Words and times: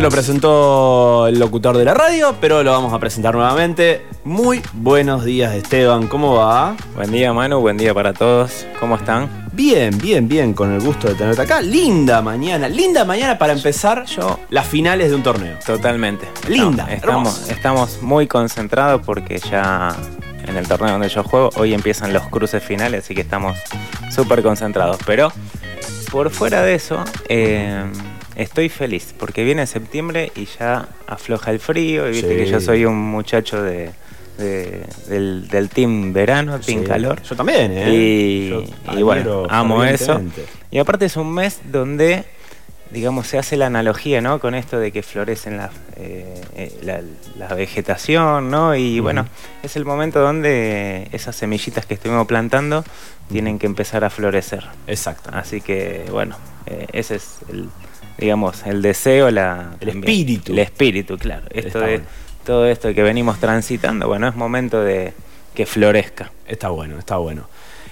Ya 0.00 0.04
lo 0.04 0.10
presentó 0.10 1.26
el 1.26 1.38
locutor 1.38 1.76
de 1.76 1.84
la 1.84 1.92
radio, 1.92 2.34
pero 2.40 2.62
lo 2.62 2.70
vamos 2.70 2.94
a 2.94 2.98
presentar 2.98 3.34
nuevamente. 3.34 4.06
Muy 4.24 4.62
buenos 4.72 5.26
días, 5.26 5.54
Esteban. 5.54 6.06
¿Cómo 6.06 6.36
va? 6.36 6.74
Buen 6.96 7.12
día, 7.12 7.34
Manu. 7.34 7.60
Buen 7.60 7.76
día 7.76 7.92
para 7.92 8.14
todos. 8.14 8.66
¿Cómo 8.80 8.96
están? 8.96 9.50
Bien, 9.52 9.98
bien, 9.98 10.26
bien. 10.26 10.54
Con 10.54 10.72
el 10.72 10.80
gusto 10.80 11.06
de 11.06 11.16
tenerte 11.16 11.42
acá. 11.42 11.60
Linda 11.60 12.22
mañana. 12.22 12.66
Linda 12.66 13.04
mañana 13.04 13.36
para 13.36 13.52
empezar 13.52 14.06
yo 14.06 14.40
las 14.48 14.66
finales 14.66 15.10
de 15.10 15.16
un 15.16 15.22
torneo. 15.22 15.58
Totalmente. 15.66 16.26
Linda. 16.48 16.90
Estamos, 16.90 17.50
estamos 17.50 18.00
muy 18.00 18.26
concentrados 18.26 19.02
porque 19.04 19.38
ya 19.38 19.94
en 20.48 20.56
el 20.56 20.66
torneo 20.66 20.92
donde 20.92 21.10
yo 21.10 21.22
juego 21.24 21.50
hoy 21.56 21.74
empiezan 21.74 22.14
los 22.14 22.26
cruces 22.28 22.64
finales, 22.64 23.04
así 23.04 23.14
que 23.14 23.20
estamos 23.20 23.58
súper 24.10 24.42
concentrados. 24.42 24.96
Pero 25.04 25.30
por 26.10 26.30
fuera 26.30 26.62
de 26.62 26.74
eso, 26.74 27.04
eh, 27.28 27.84
estoy 28.36 28.68
feliz 28.68 29.14
porque 29.18 29.44
viene 29.44 29.66
septiembre 29.66 30.32
y 30.34 30.46
ya 30.58 30.88
afloja 31.06 31.50
el 31.50 31.60
frío. 31.60 32.08
Y 32.08 32.12
viste 32.12 32.36
que 32.36 32.46
yo 32.46 32.60
soy 32.60 32.84
un 32.84 32.96
muchacho 32.96 33.62
de, 33.62 33.90
del, 34.38 35.68
team 35.72 36.12
verano, 36.12 36.58
team 36.60 36.84
calor. 36.84 37.22
Yo 37.22 37.36
también, 37.36 37.72
¿eh? 37.74 38.64
Y, 38.96 39.02
bueno, 39.02 39.46
amo 39.48 39.84
eso. 39.84 40.20
Y 40.70 40.78
aparte 40.78 41.06
es 41.06 41.16
un 41.16 41.32
mes 41.32 41.60
donde 41.70 42.24
digamos, 42.90 43.28
se 43.28 43.38
hace 43.38 43.56
la 43.56 43.66
analogía, 43.66 44.20
¿no? 44.20 44.40
Con 44.40 44.56
esto 44.56 44.80
de 44.80 44.90
que 44.90 45.04
florecen 45.04 45.56
la, 45.56 45.70
eh, 45.96 46.40
eh, 46.56 47.04
la, 47.38 47.54
vegetación, 47.54 48.50
¿no? 48.50 48.74
Y 48.74 48.98
bueno, 48.98 49.26
es 49.62 49.76
el 49.76 49.84
momento 49.84 50.20
donde 50.20 51.08
esas 51.12 51.36
semillitas 51.36 51.86
que 51.86 51.94
estuvimos 51.94 52.26
plantando 52.26 52.84
tienen 53.30 53.60
que 53.60 53.66
empezar 53.66 54.02
a 54.02 54.10
florecer. 54.10 54.66
Exacto. 54.88 55.30
Así 55.32 55.60
que, 55.60 56.06
bueno, 56.10 56.36
ese 56.92 57.14
es 57.14 57.38
el, 57.48 57.68
digamos, 58.20 58.66
el 58.66 58.82
deseo, 58.82 59.30
la, 59.30 59.70
el 59.80 59.88
espíritu. 59.88 60.52
El 60.52 60.58
espíritu, 60.58 61.16
claro. 61.16 61.46
Esto 61.50 61.80
de, 61.80 62.02
todo 62.44 62.66
esto 62.66 62.92
que 62.94 63.02
venimos 63.02 63.40
transitando, 63.40 64.06
bueno, 64.06 64.28
es 64.28 64.36
momento 64.36 64.82
de 64.82 65.14
que 65.54 65.64
florezca. 65.64 66.30
Está 66.46 66.68
bueno, 66.68 66.98
está 66.98 67.16
bueno. 67.16 67.48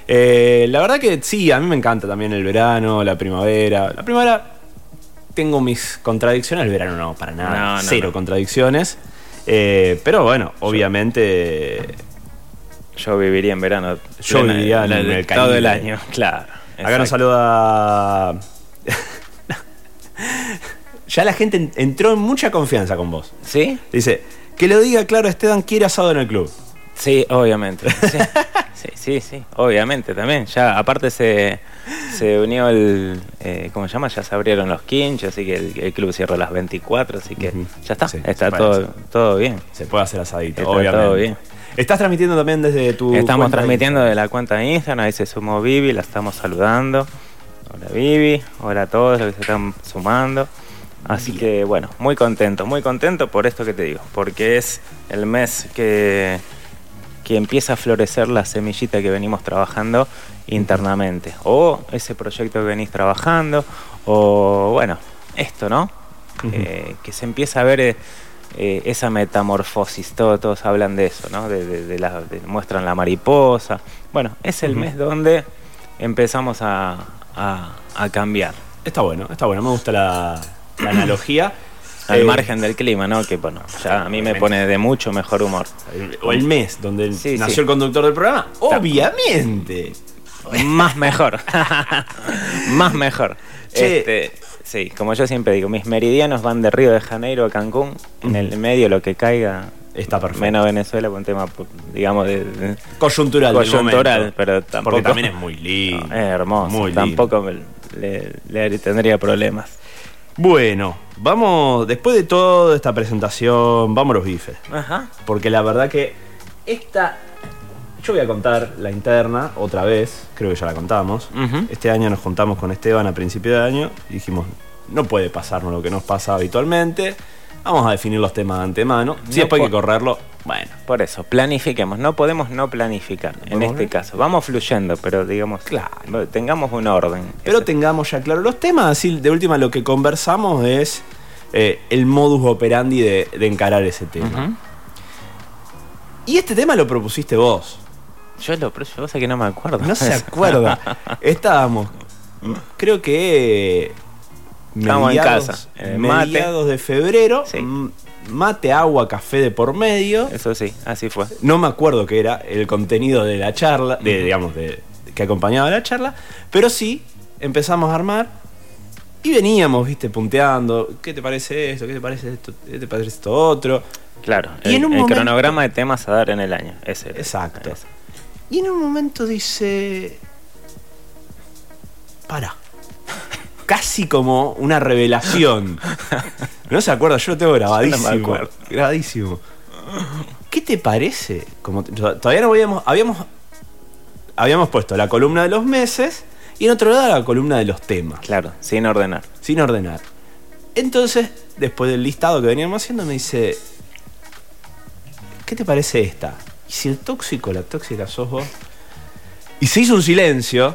Eh, 0.07 0.67
la 0.69 0.81
verdad 0.81 1.01
que 1.01 1.21
sí, 1.23 1.51
a 1.51 1.59
mí 1.59 1.67
me 1.67 1.77
encanta 1.77 2.07
también 2.07 2.33
el 2.35 2.45
verano, 2.45 3.03
la 3.03 3.17
primavera. 3.17 3.93
La 3.95 4.03
primavera 4.03 4.53
tengo 5.33 5.61
mis 5.63 5.99
contradicciones, 6.03 6.67
el 6.67 6.73
verano 6.73 6.97
no, 6.97 7.15
para 7.15 7.33
nada, 7.33 7.81
cero 7.83 8.13
contradicciones. 8.13 8.99
Eh, 9.47 9.99
pero 10.05 10.25
bueno, 10.25 10.53
obviamente... 10.61 11.95
Yo 12.99 13.17
viviría 13.17 13.53
en 13.53 13.61
verano. 13.61 13.99
Yo 14.21 14.43
viviría 14.43 14.85
en, 14.85 14.93
el 14.93 15.27
todo 15.27 15.55
el 15.55 15.67
año, 15.67 15.99
claro. 16.13 16.47
Acá 16.77 16.99
nos 16.99 17.09
saluda 17.09 18.39
ya 21.09 21.25
la 21.25 21.33
gente 21.33 21.71
entró 21.77 22.13
en 22.13 22.19
mucha 22.19 22.51
confianza 22.51 22.97
con 22.97 23.11
vos. 23.11 23.33
¿Sí? 23.43 23.79
Dice, 23.93 24.23
que 24.57 24.69
lo 24.69 24.81
diga 24.81 25.07
claro, 25.07 25.29
Esteban 25.29 25.63
quiere 25.63 25.85
asado 25.85 26.11
en 26.11 26.19
el 26.19 26.27
club. 26.27 26.51
Sí, 26.95 27.25
obviamente. 27.31 27.87
Sí, 28.79 28.91
sí, 28.95 29.21
sí, 29.21 29.45
obviamente 29.57 30.15
también. 30.15 30.47
Ya, 30.47 30.79
aparte 30.79 31.11
se, 31.11 31.59
se 32.17 32.39
unió 32.39 32.69
el, 32.69 33.21
eh, 33.41 33.71
¿cómo 33.73 33.89
se 33.89 33.95
llama? 33.95 34.07
Ya 34.07 34.23
se 34.23 34.33
abrieron 34.33 34.69
los 34.69 34.83
quinchos, 34.83 35.31
así 35.31 35.45
que 35.45 35.57
el, 35.57 35.93
club 35.93 36.13
cierra 36.13 36.37
a 36.37 36.39
las 36.39 36.53
24, 36.53 37.19
así 37.19 37.35
que 37.35 37.53
ya 37.85 37.95
está, 37.95 38.07
está 38.25 38.53
todo, 38.53 38.95
todo 39.11 39.37
bien. 39.37 39.57
Se 39.73 39.87
puede 39.87 40.05
hacer 40.05 40.21
asadito, 40.21 40.63
obviamente. 40.63 40.97
todo 40.97 41.15
bien. 41.15 41.37
¿Estás 41.77 41.99
transmitiendo 41.99 42.37
también 42.37 42.63
desde 42.63 42.93
tu 42.93 43.15
Estamos 43.17 43.51
transmitiendo 43.51 44.01
de 44.01 44.15
la 44.15 44.29
cuenta 44.29 44.57
de 44.57 44.67
Instagram, 44.67 45.07
ahí 45.07 45.13
se 45.13 45.27
sumó 45.27 45.61
Vivi, 45.61 45.93
la 45.93 46.03
estamos 46.03 46.37
saludando. 46.37 47.07
Hola 47.71 47.89
Vivi, 47.93 48.43
hola 48.61 48.83
a 48.83 48.87
todos 48.87 49.21
los 49.21 49.29
que 49.29 49.35
se 49.35 49.41
están 49.43 49.75
sumando. 49.83 50.49
Así 51.05 51.33
que 51.33 51.65
bueno, 51.65 51.91
muy 51.99 52.17
contento, 52.17 52.65
muy 52.65 52.81
contento 52.81 53.29
por 53.29 53.47
esto 53.47 53.65
que 53.65 53.75
te 53.75 53.83
digo, 53.83 54.01
porque 54.15 54.57
es 54.57 54.81
el 55.11 55.27
mes 55.27 55.69
que, 55.75 56.41
que 57.25 57.37
empieza 57.37 57.75
a 57.75 57.77
florecer 57.77 58.29
la 58.29 58.47
semillita 58.47 59.03
que 59.03 59.11
venimos 59.11 59.43
trabajando 59.43 60.09
internamente. 60.47 61.35
O 61.45 61.81
ese 61.93 62.15
proyecto 62.15 62.61
que 62.61 62.65
venís 62.65 62.91
trabajando, 62.91 63.65
o 64.07 64.71
bueno, 64.73 64.97
esto, 65.37 65.69
¿no? 65.69 65.91
Eh, 66.53 66.97
que 67.03 67.13
se 67.13 67.27
empieza 67.27 67.61
a 67.61 67.65
ver 67.65 67.81
eh, 67.81 67.97
eh, 68.57 68.83
esa 68.87 69.11
metamorfosis, 69.11 70.13
todos, 70.13 70.65
hablan 70.65 70.97
de 70.97 71.07
eso, 71.07 71.29
¿no? 71.31 71.51
De, 71.51 71.99
la, 71.99 72.23
muestran 72.47 72.87
la 72.87 72.95
mariposa. 72.95 73.79
Bueno, 74.13 74.37
es 74.43 74.63
el 74.63 74.75
mes 74.75 74.97
donde 74.97 75.45
empezamos 75.99 76.63
a, 76.63 76.99
a 77.39 78.09
cambiar. 78.11 78.55
Está 78.85 79.03
bueno, 79.03 79.27
está 79.31 79.47
bueno, 79.47 79.63
me 79.63 79.71
gusta 79.71 79.93
la, 79.93 80.41
la 80.79 80.91
analogía. 80.91 81.53
Al 82.09 82.21
eh, 82.21 82.25
margen 82.25 82.61
del 82.61 82.75
clima, 82.75 83.07
¿no? 83.07 83.23
Que 83.23 83.37
bueno, 83.37 83.61
ya 83.85 84.07
a 84.07 84.09
mí 84.09 84.23
me 84.23 84.35
pone 84.35 84.67
de 84.67 84.79
mucho 84.79 85.13
mejor 85.13 85.43
humor. 85.43 85.67
O 86.23 86.33
el 86.33 86.43
mes 86.43 86.79
donde 86.81 87.11
nació 87.39 87.61
el 87.61 87.67
conductor 87.67 88.05
del 88.05 88.15
programa. 88.15 88.49
Obviamente. 88.61 89.93
Más 90.65 90.97
mejor. 90.97 91.39
Más 92.71 92.95
mejor. 92.95 93.37
Este, 93.71 94.33
sí, 94.65 94.91
como 94.97 95.13
yo 95.13 95.27
siempre 95.27 95.53
digo, 95.53 95.69
mis 95.69 95.85
meridianos 95.85 96.41
van 96.41 96.63
de 96.63 96.71
Río 96.71 96.93
de 96.93 97.01
Janeiro 97.01 97.45
a 97.45 97.51
Cancún. 97.51 97.95
En 98.23 98.37
el 98.37 98.57
medio 98.57 98.89
lo 98.89 99.03
que 99.03 99.15
caiga. 99.15 99.67
Está 99.99 100.21
perfecto. 100.21 100.43
Menos 100.43 100.65
Venezuela 100.65 101.09
por 101.09 101.19
un 101.19 101.25
tema, 101.25 101.47
digamos, 101.93 102.27
de, 102.27 102.77
coyuntural. 102.99 103.55
Coyuntural, 103.55 104.33
pero 104.37 104.63
tampoco. 104.63 104.97
Porque 104.97 105.03
también 105.03 105.27
es 105.27 105.35
muy 105.35 105.55
lindo. 105.55 106.07
es 106.07 106.13
hermoso. 106.13 106.71
Muy 106.71 106.93
tampoco 106.93 107.51
le 107.99 108.79
tendría 108.79 109.19
problemas. 109.19 109.79
Bueno, 110.41 110.97
vamos, 111.17 111.89
después 111.89 112.15
de 112.15 112.23
toda 112.23 112.77
esta 112.77 112.95
presentación, 112.95 113.93
vamos 113.93 114.15
a 114.15 114.19
los 114.19 114.25
bifes. 114.25 114.57
Ajá. 114.73 115.09
Porque 115.27 115.51
la 115.51 115.63
verdad 115.63 115.91
que 115.91 116.15
esta. 116.65 117.19
Yo 118.05 118.13
voy 118.13 118.23
a 118.23 118.27
contar 118.29 118.75
la 118.79 118.93
interna 118.93 119.51
otra 119.57 119.85
vez, 119.85 120.29
creo 120.35 120.51
que 120.51 120.57
ya 120.57 120.67
la 120.67 120.75
contamos. 120.75 121.29
Este 121.69 121.91
año 121.91 122.09
nos 122.09 122.21
juntamos 122.21 122.57
con 122.57 122.71
Esteban 122.71 123.09
a 123.09 123.13
principio 123.13 123.53
de 123.53 123.67
año 123.67 123.91
y 124.09 124.15
dijimos, 124.15 124.47
no 124.91 125.03
puede 125.03 125.29
pasarnos 125.29 125.73
lo 125.73 125.83
que 125.83 125.91
nos 125.91 126.05
pasa 126.05 126.35
habitualmente. 126.37 127.17
Vamos 127.65 127.87
a 127.87 127.91
definir 127.91 128.21
los 128.21 128.33
temas 128.33 128.59
de 128.59 128.65
antemano. 128.65 129.17
Si 129.29 129.41
después 129.41 129.61
hay 129.61 129.67
que 129.69 129.73
correrlo, 129.73 130.19
bueno. 130.45 130.71
Por 130.87 131.03
eso, 131.03 131.25
planifiquemos. 131.25 131.99
No 131.99 132.15
podemos 132.15 132.49
no 132.51 132.71
planificar 132.71 133.35
en 133.47 133.63
este 133.63 133.89
caso. 133.89 134.17
Vamos 134.17 134.47
fluyendo, 134.47 134.97
pero 134.97 135.27
digamos, 135.27 135.63
claro, 135.63 136.27
tengamos 136.29 136.73
un 136.73 136.87
orden. 136.87 137.33
Pero 137.45 137.63
tengamos 137.65 138.11
ya 138.11 138.23
claro 138.23 138.41
los 138.41 138.59
temas. 138.59 138.87
Así, 138.87 139.21
de 139.21 139.31
última, 139.31 139.59
lo 139.59 139.71
que 139.71 139.85
conversamos 139.85 140.65
es 140.65 141.03
eh, 141.53 141.81
el 141.91 142.07
modus 142.07 142.47
operandi 142.47 143.03
de, 143.03 143.29
encarar 143.41 143.83
ese 143.83 144.07
tema. 144.07 144.57
Y 146.25 146.39
este 146.39 146.55
tema 146.55 146.77
lo 146.77 146.87
propusiste 146.87 147.37
vos. 147.37 147.79
Yo 148.41 148.57
lo 148.57 148.73
yo 148.73 149.09
sé 149.09 149.19
que 149.19 149.27
no 149.27 149.37
me 149.37 149.47
acuerdo. 149.47 149.79
No 149.79 149.95
se 149.95 150.15
acuerda. 150.15 150.79
Estábamos, 151.21 151.89
creo 152.77 153.03
que 153.03 153.93
Estamos 154.79 155.13
en 155.13 155.19
casa. 155.19 155.69
mediados 155.97 156.67
de 156.67 156.79
febrero. 156.79 157.45
Mate, 158.31 158.73
agua, 158.73 159.09
café 159.09 159.39
de 159.39 159.51
por 159.51 159.75
medio. 159.75 160.29
Eso 160.29 160.55
sí, 160.55 160.73
así 160.85 161.09
fue. 161.09 161.27
No 161.41 161.57
me 161.57 161.67
acuerdo 161.67 162.05
qué 162.05 162.21
era 162.21 162.37
el 162.37 162.67
contenido 162.67 163.25
de 163.25 163.39
la 163.39 163.55
charla, 163.55 163.97
de, 163.97 164.23
digamos, 164.25 164.55
de, 164.55 164.83
que 165.15 165.23
acompañaba 165.23 165.71
la 165.71 165.83
charla, 165.83 166.15
pero 166.51 166.69
sí 166.69 167.03
empezamos 167.41 167.91
a 167.91 167.95
armar 167.95 168.29
y 169.23 169.33
veníamos, 169.33 169.87
viste, 169.87 170.11
punteando. 170.11 170.91
¿Qué 171.03 171.13
te 171.13 171.23
parece 171.23 171.73
esto? 171.73 171.87
¿Qué 171.87 171.95
te 171.95 172.01
parece 172.01 172.33
esto? 172.35 172.53
¿Qué 172.71 172.79
te 172.79 172.87
parece 172.87 173.09
esto 173.09 173.33
otro? 173.33 173.83
Claro, 174.23 174.51
y 174.65 174.71
el, 174.71 174.77
en 174.77 174.85
un 174.85 175.07
cronograma 175.07 175.63
de 175.63 175.71
temas 175.71 176.09
a 176.09 176.13
dar 176.13 176.31
en 176.31 176.41
el 176.41 176.53
año. 176.53 176.75
Ese, 176.85 177.11
Exacto. 177.11 177.71
Y 178.51 178.61
en 178.61 178.71
un 178.71 178.81
momento 178.81 179.27
dice. 179.27 180.19
Para 182.27 182.55
casi 183.69 184.09
como 184.09 184.53
una 184.53 184.81
revelación. 184.81 185.79
No 186.71 186.81
se 186.81 186.91
acuerda, 186.91 187.19
yo 187.19 187.33
lo 187.33 187.39
tengo 187.39 187.53
grabadísimo. 187.53 188.39
Grabadísimo. 188.71 189.41
¿Qué 190.51 190.63
te 190.63 190.79
parece? 190.79 191.47
Como 191.61 191.85
todavía 191.85 192.41
no 192.41 192.49
habíamos, 192.49 192.83
habíamos 192.87 193.19
habíamos 194.37 194.71
puesto 194.71 194.97
la 194.97 195.09
columna 195.09 195.43
de 195.43 195.51
los 195.51 195.65
meses 195.65 196.25
y 196.59 196.65
en 196.65 196.71
otro 196.71 196.91
lado 196.91 197.09
la 197.09 197.25
columna 197.25 197.59
de 197.59 197.67
los 197.67 197.81
temas. 197.83 198.21
Claro, 198.21 198.53
sin 198.61 198.87
ordenar. 198.87 199.23
Sin 199.43 199.61
ordenar. 199.61 200.01
Entonces, 200.75 201.29
después 201.59 201.91
del 201.91 202.03
listado 202.03 202.41
que 202.41 202.47
veníamos 202.47 202.83
haciendo, 202.83 203.05
me 203.05 203.15
dice, 203.15 203.55
¿qué 205.45 205.55
te 205.55 205.67
parece 205.67 206.01
esta? 206.01 206.35
Y 206.69 206.73
si 206.73 206.89
el 206.89 206.99
tóxico, 206.99 207.53
la 207.53 207.63
tóxica 207.63 208.07
sos 208.07 208.31
vos. 208.31 208.45
Y 209.61 209.67
se 209.67 209.81
hizo 209.81 209.95
un 209.95 210.03
silencio 210.03 210.75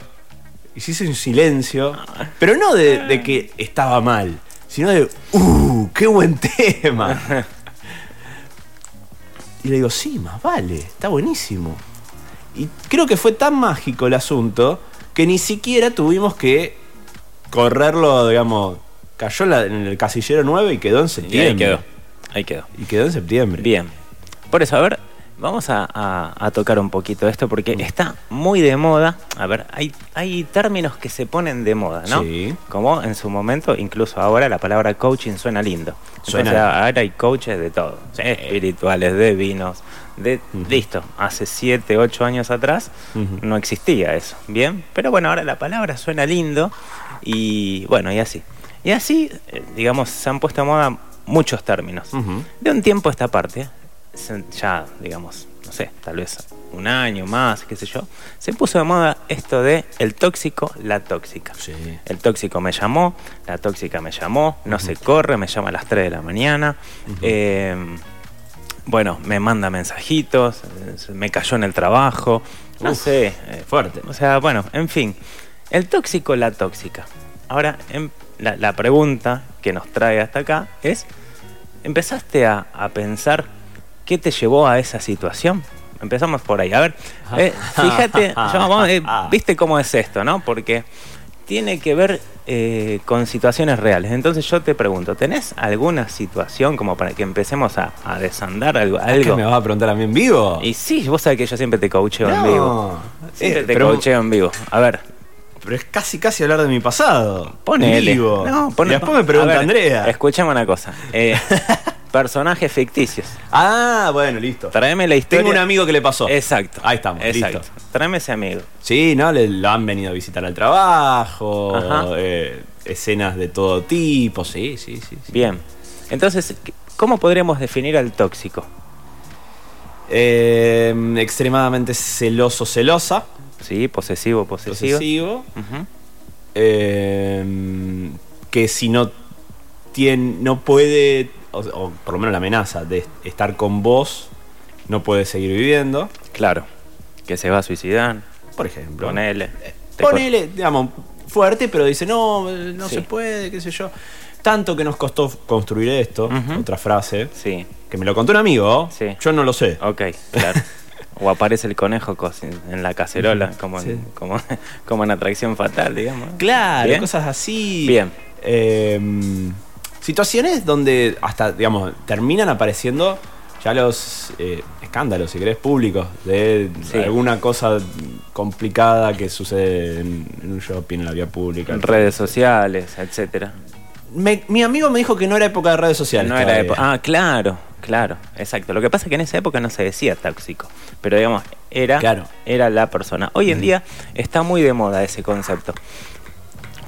y 0.75 0.79
se 0.81 0.91
hizo 0.91 1.03
un 1.05 1.15
silencio, 1.15 1.97
pero 2.39 2.55
no 2.57 2.73
de, 2.73 3.21
que 3.23 3.51
estaba 3.57 4.01
mal, 4.01 4.39
sino 4.67 4.89
de, 4.89 5.09
¡uh! 5.31 5.89
¡Qué 5.93 6.07
buen 6.07 6.37
tema! 6.71 7.45
Y 9.63 9.69
le 9.69 9.75
digo, 9.75 9.89
sí, 9.89 10.19
más 10.19 10.41
vale, 10.41 10.77
está 10.77 11.07
buenísimo. 11.07 11.75
Y 12.55 12.67
creo 12.89 13.05
que 13.05 13.17
fue 13.17 13.31
tan 13.31 13.55
mágico 13.55 14.07
el 14.07 14.13
asunto 14.13 14.79
que 15.13 15.25
ni 15.25 15.37
siquiera 15.37 15.91
tuvimos 15.91 16.35
que 16.35 16.75
correrlo, 17.49 18.27
digamos, 18.27 18.77
cayó 19.15 19.45
en 19.63 19.87
el 19.87 19.97
casillero 19.97 20.43
9 20.43 20.73
y 20.73 20.77
quedó 20.79 21.01
en 21.01 21.09
septiembre. 21.09 21.49
ahí 21.49 21.55
quedó. 21.55 21.79
Ahí 22.33 22.43
quedó. 22.43 22.63
Y 22.77 22.85
quedó 22.85 23.05
en 23.05 23.11
septiembre. 23.13 23.61
Bien. 23.61 23.87
Por 24.49 24.63
eso, 24.63 24.75
a 24.75 24.81
ver, 24.81 24.99
vamos 25.37 25.65
a, 25.69 26.51
tocar 26.53 26.79
un 26.79 26.89
poquito 26.89 27.27
esto 27.27 27.47
porque 27.47 27.75
mm. 27.75 27.81
está 27.81 28.15
muy 28.29 28.61
de 28.61 28.77
moda. 28.77 29.17
A 29.37 29.47
ver, 29.47 29.65
hay, 29.71 29.91
hay 30.13 30.43
términos 30.43 30.97
que 30.97 31.09
se 31.09 31.25
ponen 31.25 31.63
de 31.63 31.75
moda, 31.75 32.03
¿no? 32.09 32.21
Sí. 32.21 32.55
Como 32.69 33.01
en 33.01 33.15
su 33.15 33.29
momento, 33.29 33.75
incluso 33.75 34.19
ahora 34.19 34.49
la 34.49 34.57
palabra 34.57 34.93
coaching 34.93 35.37
suena 35.37 35.61
lindo. 35.61 35.95
Suena. 36.23 36.85
ahora 36.85 37.01
hay 37.01 37.09
coaches 37.09 37.59
de 37.59 37.69
todo. 37.69 37.99
Espirituales, 38.17 39.13
de 39.13 39.35
vinos, 39.35 39.83
de... 40.17 40.39
Listo, 40.69 41.03
hace 41.17 41.45
7, 41.45 41.97
8 41.97 42.25
años 42.25 42.51
atrás 42.51 42.91
no 43.41 43.57
existía 43.57 44.15
eso. 44.15 44.35
Bien, 44.47 44.83
pero 44.93 45.11
bueno, 45.11 45.29
ahora 45.29 45.43
la 45.43 45.57
palabra 45.57 45.97
suena 45.97 46.25
lindo 46.25 46.71
y 47.21 47.85
bueno, 47.87 48.11
y 48.11 48.19
así. 48.19 48.43
Y 48.83 48.91
así, 48.91 49.31
eh, 49.47 49.63
digamos, 49.75 50.09
se 50.09 50.29
han 50.29 50.39
puesto 50.39 50.61
a 50.61 50.65
moda 50.65 50.97
muchos 51.25 51.63
términos. 51.63 52.09
De 52.59 52.71
un 52.71 52.81
tiempo 52.81 53.09
a 53.09 53.11
esta 53.11 53.27
parte, 53.27 53.69
ya, 54.51 54.85
digamos, 54.99 55.47
no 55.65 55.71
sé, 55.71 55.91
tal 56.03 56.17
vez 56.17 56.37
un 56.71 56.87
año 56.87 57.25
más, 57.25 57.63
qué 57.63 57.75
sé 57.75 57.85
yo, 57.85 58.07
se 58.39 58.53
puso 58.53 58.79
de 58.79 58.83
moda 58.83 59.17
esto 59.27 59.61
de 59.61 59.85
el 59.99 60.15
tóxico, 60.15 60.71
la 60.81 60.99
tóxica. 61.01 61.53
El 62.05 62.17
tóxico 62.17 62.61
me 62.61 62.71
llamó, 62.71 63.15
la 63.47 63.57
tóxica 63.57 64.01
me 64.01 64.11
llamó, 64.11 64.57
no 64.65 64.79
se 64.79 64.95
corre, 64.95 65.37
me 65.37 65.47
llama 65.47 65.69
a 65.69 65.71
las 65.73 65.85
3 65.85 66.05
de 66.05 66.09
la 66.09 66.21
mañana. 66.21 66.75
Em, 67.21 67.97
bueno, 68.85 69.19
me 69.23 69.39
manda 69.39 69.69
mensajitos, 69.69 70.61
me 71.09 71.29
cayó 71.29 71.55
en 71.55 71.63
el 71.63 71.73
trabajo, 71.73 72.41
no 72.81 72.95
sé. 72.95 73.27
Eh, 73.27 73.63
fuerte. 73.65 74.01
O 74.07 74.13
sea, 74.13 74.39
bueno, 74.39 74.65
en 74.73 74.89
fin. 74.89 75.15
El 75.69 75.87
tóxico, 75.87 76.35
la 76.35 76.51
tóxica. 76.51 77.05
Ahora, 77.47 77.77
en, 77.89 78.11
la, 78.39 78.73
pregunta 78.73 79.43
que 79.61 79.73
nos 79.73 79.87
trae 79.87 80.19
hasta 80.19 80.39
acá 80.39 80.67
es, 80.83 81.05
¿empezaste 81.83 82.45
a, 82.45 82.65
pensar 82.93 83.45
qué 84.05 84.17
te 84.17 84.31
llevó 84.31 84.67
a 84.67 84.79
esa 84.79 84.99
situación? 84.99 85.63
Empezamos 86.01 86.41
por 86.41 86.59
ahí. 86.59 86.73
A 86.73 86.81
ver, 86.81 86.95
eh, 87.37 87.53
fíjate, 87.75 88.33
eh, 88.87 89.01
viste 89.31 89.55
cómo 89.55 89.79
es 89.79 89.93
esto, 89.93 90.23
¿no? 90.23 90.41
Porque 90.41 90.83
tiene 91.45 91.79
que 91.79 91.95
ver 91.95 92.21
eh, 92.45 92.99
con 93.05 93.25
situaciones 93.25 93.79
reales. 93.79 94.11
Entonces 94.11 94.45
yo 94.49 94.61
te 94.61 94.75
pregunto, 94.75 95.15
¿tenés 95.15 95.53
alguna 95.55 96.09
situación 96.09 96.75
como 96.75 96.97
para 96.97 97.11
que 97.11 97.23
empecemos 97.23 97.77
a, 97.77 97.93
desandar 98.19 98.77
algo? 98.77 98.99
algo? 98.99 99.37
¿Me 99.37 99.45
vas 99.45 99.53
a 99.53 99.61
preguntar 99.61 99.89
a 99.89 99.95
mí 99.95 100.03
en 100.03 100.13
vivo? 100.13 100.59
Y 100.61 100.73
sí, 100.73 101.07
vos 101.07 101.21
sabés 101.21 101.37
que 101.37 101.45
yo 101.45 101.55
siempre 101.55 101.79
te 101.79 101.89
coacheo 101.89 102.29
en 102.29 102.43
vivo. 102.43 102.99
Siempre 103.33 103.63
te 103.63 103.79
coacheo 103.79 104.19
en 104.19 104.29
vivo. 104.29 104.51
A 104.71 104.79
ver, 104.79 104.99
pero 105.63 105.75
es 105.75 105.85
casi 105.85 106.19
casi 106.19 106.43
hablar 106.43 106.61
de 106.61 106.67
mi 106.67 106.81
pasado. 106.81 107.53
Ponele. 107.63 108.15
No, 108.15 108.73
y 108.77 108.89
después 108.89 109.17
me 109.17 109.23
pregunta 109.23 109.59
Andrea. 109.59 110.09
Escúchame 110.09 110.51
una 110.51 110.65
cosa. 110.65 110.93
Eh, 111.13 111.39
personajes 112.13 112.71
ficticios. 112.71 113.25
Ah, 113.51 114.11
bueno, 114.13 114.39
listo. 114.39 114.69
Tráeme 114.69 115.07
la 115.07 115.15
historia. 115.15 115.39
Tengo 115.39 115.49
un 115.49 115.57
amigo 115.57 115.83
que 115.83 115.91
le 115.91 115.99
pasó. 115.99 116.29
Exacto. 116.29 116.79
Ahí 116.83 116.97
estamos, 116.97 117.23
Exacto. 117.25 117.61
Tráeme 117.91 118.17
ese 118.17 118.31
amigo. 118.31 118.61
Sí, 118.79 119.15
¿no? 119.15 119.31
Le, 119.31 119.47
lo 119.47 119.67
han 119.67 119.83
venido 119.83 120.11
a 120.11 120.13
visitar 120.13 120.45
al 120.45 120.53
trabajo. 120.53 121.73
Eh, 122.15 122.61
escenas 122.85 123.35
de 123.35 123.47
todo 123.47 123.81
tipo. 123.81 124.45
Sí, 124.45 124.77
sí, 124.77 124.97
sí, 124.97 125.17
Bien. 125.29 125.57
Entonces, 126.11 126.53
¿cómo 126.97 127.17
podríamos 127.17 127.59
definir 127.59 127.97
al 127.97 128.11
tóxico? 128.11 128.63
Eh, 130.07 130.93
extremadamente 131.17 131.95
celoso, 131.95 132.67
celosa. 132.67 133.25
Sí, 133.59 133.87
posesivo, 133.87 134.45
posesivo. 134.45 134.97
Posesivo. 134.99 135.45
Em, 136.53 138.11
que 138.51 138.67
si 138.67 138.89
no 138.89 139.09
tiene, 139.93 140.35
no 140.41 140.59
puede, 140.59 141.31
o, 141.53 141.91
por 142.03 142.13
lo 142.13 142.19
menos 142.19 142.31
la 142.31 142.37
amenaza 142.37 142.83
de 142.83 143.05
estar 143.23 143.55
con 143.55 143.83
vos, 143.83 144.29
no 144.87 145.03
puede 145.03 145.25
seguir 145.25 145.51
viviendo. 145.51 146.09
Claro. 146.33 146.65
Que 147.25 147.37
se 147.37 147.49
va 147.49 147.59
a 147.59 147.63
suicidar. 147.63 148.21
Por 148.57 148.65
ejemplo. 148.65 149.07
Ponele. 149.07 149.45
Eh, 149.63 149.73
ponele, 149.97 150.47
digamos, 150.47 150.89
fuerte, 151.27 151.69
pero 151.69 151.85
dice, 151.85 152.05
no, 152.05 152.49
no 152.51 152.89
se 152.89 153.01
puede, 153.01 153.49
qué 153.49 153.61
sé 153.61 153.71
yo. 153.71 153.89
Tanto 154.41 154.75
que 154.75 154.83
nos 154.83 154.97
costó 154.97 155.29
construir 155.45 155.89
esto, 155.89 156.29
otra 156.59 156.77
frase. 156.77 157.29
Sí. 157.33 157.65
Que 157.89 157.97
me 157.97 158.05
lo 158.05 158.13
contó 158.13 158.33
un 158.33 158.37
amigo. 158.37 158.89
Sí. 158.91 159.15
Yo 159.21 159.31
no 159.31 159.43
lo 159.43 159.53
sé. 159.53 159.77
Ok, 159.81 160.01
claro. 160.31 160.61
O 161.19 161.29
aparece 161.29 161.67
el 161.67 161.75
conejo 161.75 162.17
en 162.71 162.81
la 162.81 162.95
cacerola, 162.95 163.51
como, 163.59 163.79
en, 163.79 164.03
como, 164.15 164.41
como 164.85 165.03
en 165.03 165.11
atracción 165.11 165.55
fatal, 165.55 165.93
digamos. 165.93 166.29
Claro, 166.37 166.97
cosas 166.99 167.27
así. 167.27 167.85
Bien. 167.87 168.11
Em, 168.41 169.53
situaciones 170.03 170.65
donde 170.65 171.17
hasta, 171.21 171.51
digamos, 171.53 171.93
terminan 172.05 172.49
apareciendo 172.49 173.17
ya 173.63 173.73
los 173.73 174.33
eh, 174.37 174.61
escándalos, 174.81 175.31
si 175.31 175.39
querés, 175.39 175.55
públicos 175.55 176.05
de 176.25 176.69
alguna 176.95 177.39
cosa 177.39 177.77
complicada 178.33 179.13
que 179.13 179.29
sucede 179.29 180.01
en, 180.01 180.27
un 180.43 180.59
shopping, 180.59 180.99
en 180.99 181.05
la 181.05 181.11
vía 181.11 181.27
pública. 181.27 181.73
En 181.73 181.81
redes 181.81 182.13
sociales, 182.13 182.97
etcétera. 182.97 183.53
mi 184.13 184.63
amigo 184.63 184.89
me 184.89 184.99
dijo 184.99 185.15
que 185.15 185.27
no 185.27 185.37
era 185.37 185.45
época 185.45 185.71
de 185.71 185.77
redes 185.77 185.97
sociales. 185.97 186.29
No 186.29 186.37
era 186.37 186.59
época. 186.59 186.91
Ah, 186.91 186.99
claro, 187.01 187.57
claro, 187.79 188.17
exacto. 188.35 188.73
Lo 188.73 188.81
que 188.81 188.89
pasa 188.89 189.05
es 189.05 189.09
que 189.09 189.15
en 189.15 189.21
esa 189.21 189.37
época 189.37 189.61
no 189.61 189.69
se 189.69 189.83
decía 189.83 190.15
tóxico 190.17 190.67
pero 191.03 191.17
digamos, 191.17 191.43
era, 191.69 192.29
era 192.45 192.69
la 192.69 192.89
persona. 192.89 193.29
Hoy 193.33 193.51
en 193.51 193.59
día 193.59 193.83
está 194.15 194.41
muy 194.41 194.61
de 194.61 194.71
moda 194.71 195.03
ese 195.03 195.21
concepto. 195.21 195.73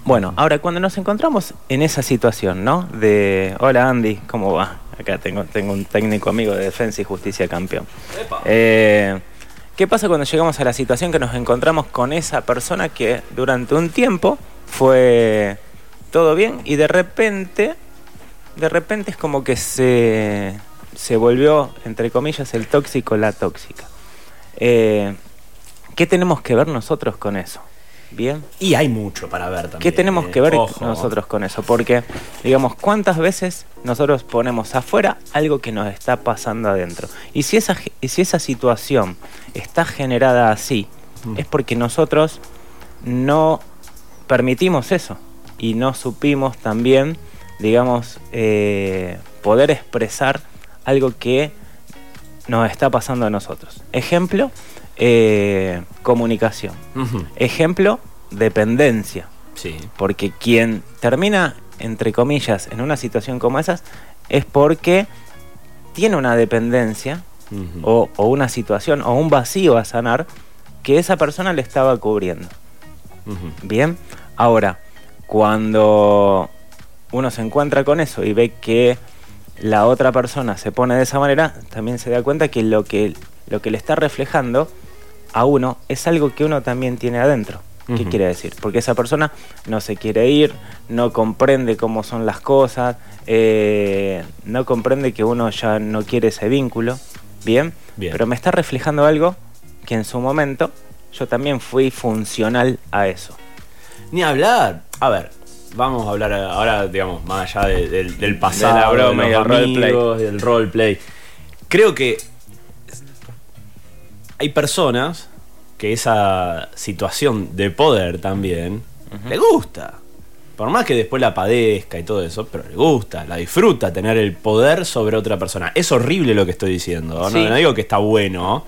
Bueno, 0.05 0.35
ahora 0.35 0.59
cuando 0.59 0.79
nos 0.79 0.99
encontramos 0.99 1.55
en 1.67 1.81
esa 1.81 2.03
situación, 2.03 2.63
¿no? 2.63 2.83
De, 2.83 3.55
hola 3.59 3.89
Andy, 3.89 4.17
¿cómo 4.27 4.53
va? 4.53 4.77
Acá 4.99 5.17
tengo, 5.17 5.45
tengo 5.45 5.73
un 5.73 5.85
técnico 5.85 6.29
amigo 6.29 6.53
de 6.53 6.65
Defensa 6.65 7.01
y 7.01 7.03
Justicia 7.03 7.47
campeón. 7.47 7.87
Eh, 8.45 9.19
¿Qué 9.75 9.87
pasa 9.87 10.07
cuando 10.07 10.25
llegamos 10.25 10.59
a 10.59 10.63
la 10.63 10.73
situación 10.73 11.11
que 11.11 11.17
nos 11.17 11.33
encontramos 11.33 11.87
con 11.87 12.13
esa 12.13 12.41
persona 12.41 12.89
que 12.89 13.23
durante 13.35 13.73
un 13.73 13.89
tiempo 13.89 14.37
fue 14.67 15.57
todo 16.11 16.35
bien 16.35 16.61
y 16.65 16.75
de 16.75 16.87
repente, 16.87 17.73
de 18.57 18.69
repente 18.69 19.09
es 19.09 19.17
como 19.17 19.43
que 19.43 19.55
se, 19.55 20.55
se 20.95 21.17
volvió, 21.17 21.73
entre 21.83 22.11
comillas, 22.11 22.53
el 22.53 22.67
tóxico 22.67 23.17
la 23.17 23.31
tóxica? 23.31 23.85
Eh, 24.57 25.15
¿Qué 25.95 26.05
tenemos 26.05 26.41
que 26.41 26.53
ver 26.53 26.67
nosotros 26.67 27.17
con 27.17 27.37
eso? 27.37 27.59
Bien. 28.11 28.43
Y 28.59 28.75
hay 28.75 28.87
mucho 28.87 29.29
para 29.29 29.49
ver 29.49 29.63
también. 29.63 29.79
¿Qué 29.79 29.91
tenemos 29.91 30.27
que 30.27 30.41
ver 30.41 30.53
nosotros 30.53 31.25
con 31.25 31.43
eso? 31.43 31.63
Porque, 31.63 32.03
digamos, 32.43 32.75
¿cuántas 32.75 33.17
veces 33.17 33.65
nosotros 33.83 34.23
ponemos 34.23 34.75
afuera 34.75 35.17
algo 35.33 35.59
que 35.59 35.71
nos 35.71 35.93
está 35.93 36.17
pasando 36.17 36.69
adentro? 36.69 37.07
Y 37.33 37.43
si 37.43 37.57
esa, 37.57 37.77
si 38.01 38.21
esa 38.21 38.39
situación 38.39 39.17
está 39.53 39.85
generada 39.85 40.51
así, 40.51 40.87
mm. 41.25 41.39
es 41.39 41.45
porque 41.45 41.75
nosotros 41.75 42.39
no 43.03 43.59
permitimos 44.27 44.91
eso 44.91 45.17
y 45.57 45.73
no 45.73 45.93
supimos 45.93 46.57
también, 46.57 47.17
digamos, 47.59 48.19
eh, 48.31 49.17
poder 49.41 49.71
expresar 49.71 50.41
algo 50.85 51.13
que 51.17 51.51
nos 52.47 52.69
está 52.69 52.89
pasando 52.89 53.25
a 53.25 53.29
nosotros. 53.29 53.81
Ejemplo, 53.91 54.51
eh, 54.97 55.81
comunicación. 56.03 56.73
Ejemplo, 57.35 57.99
dependencia. 58.31 59.27
Sí. 59.55 59.77
Porque 59.97 60.31
quien 60.31 60.83
termina, 60.99 61.55
entre 61.79 62.13
comillas, 62.13 62.67
en 62.71 62.81
una 62.81 62.97
situación 62.97 63.39
como 63.39 63.59
esa 63.59 63.79
es 64.29 64.45
porque 64.45 65.07
tiene 65.93 66.15
una 66.17 66.35
dependencia 66.35 67.23
o, 67.83 68.09
una 68.17 68.49
situación 68.49 69.01
o 69.01 69.13
un 69.13 69.29
vacío 69.29 69.77
a 69.77 69.85
sanar 69.85 70.27
que 70.83 70.97
esa 70.97 71.17
persona 71.17 71.53
le 71.53 71.61
estaba 71.61 71.97
cubriendo. 71.97 72.47
Bien, 73.63 73.97
ahora, 74.35 74.79
cuando 75.25 76.49
uno 77.11 77.31
se 77.31 77.41
encuentra 77.41 77.83
con 77.83 77.99
eso 77.99 78.23
y 78.23 78.33
ve 78.33 78.51
que 78.61 78.97
la 79.59 79.87
otra 79.87 80.11
persona 80.11 80.57
se 80.57 80.71
pone 80.71 80.95
de 80.95 81.03
esa 81.03 81.19
manera, 81.19 81.55
también 81.69 81.97
se 81.97 82.09
da 82.09 82.21
cuenta 82.21 82.49
que 82.49 82.61
lo 82.61 82.83
que, 82.83 83.15
lo 83.47 83.61
que 83.61 83.71
le 83.71 83.77
está 83.77 83.95
reflejando 83.95 84.69
a 85.35 85.43
uno 85.43 85.77
es 85.89 86.07
algo 86.07 86.33
que 86.33 86.45
uno 86.45 86.63
también 86.63 86.97
tiene 86.97 87.19
adentro. 87.19 87.59
¿Qué 87.85 88.05
quiere 88.05 88.25
decir? 88.25 88.55
Porque 88.59 88.79
esa 88.79 88.95
persona 88.95 89.31
no 89.67 89.79
se 89.79 89.95
quiere 89.95 90.27
ir, 90.27 90.53
no 90.89 91.13
comprende 91.13 91.77
cómo 91.77 92.01
son 92.01 92.25
las 92.25 92.39
cosas, 92.39 92.95
eh, 93.27 94.23
no 94.43 94.65
comprende 94.65 95.13
que 95.13 95.23
uno 95.23 95.51
ya 95.51 95.77
no 95.77 96.01
quiere 96.01 96.29
ese 96.29 96.49
vínculo, 96.49 96.97
¿bien? 97.43 97.73
Bien. 97.95 98.11
Pero 98.11 98.25
me 98.25 98.33
está 98.33 98.49
reflejando 98.49 99.05
algo 99.05 99.35
que 99.85 99.93
en 99.93 100.03
su 100.03 100.19
momento 100.19 100.71
yo 101.13 101.27
también 101.27 101.59
fui 101.59 101.91
funcional 101.91 102.79
a 102.91 103.07
eso. 103.07 103.37
Ni 104.11 104.23
hablar. 104.23 104.81
A 104.99 105.09
ver, 105.09 105.29
vamos 105.75 106.07
a 106.07 106.11
hablar 106.11 106.33
ahora, 106.33 106.87
digamos, 106.87 107.23
más 107.25 107.55
allá 107.55 107.67
del 107.67 108.39
pasado, 108.39 108.73
de 108.73 108.81
la 108.81 108.89
broma 108.89 109.25
de 109.25 109.31
los 109.31 109.45
amigos, 109.45 110.17
del 110.19 110.41
roleplay. 110.41 110.97
Creo 111.67 111.93
que 111.93 112.17
hay 114.37 114.49
personas 114.49 115.29
que 115.77 115.93
esa 115.93 116.69
situación 116.75 117.55
de 117.55 117.69
poder 117.71 118.19
también 118.19 118.83
le 119.29 119.37
gusta. 119.37 119.95
por 120.55 120.69
más 120.69 120.85
que 120.85 120.95
después 120.95 121.21
la 121.21 121.33
padezca 121.33 121.99
y 121.99 122.03
todo 122.03 122.23
eso, 122.23 122.47
pero 122.49 122.63
le 122.69 122.75
gusta, 122.75 123.25
la 123.25 123.35
disfruta 123.35 123.91
tener 123.91 124.17
el 124.17 124.33
poder 124.33 124.85
sobre 124.85 125.17
otra 125.17 125.37
persona. 125.37 125.71
Es 125.75 125.91
horrible 125.91 126.33
lo 126.33 126.45
que 126.45 126.51
estoy 126.51 126.71
diciendo, 126.71 127.29
no, 127.29 127.49
no 127.49 127.55
digo 127.55 127.73
que 127.73 127.81
está 127.81 127.97
bueno, 127.97 128.65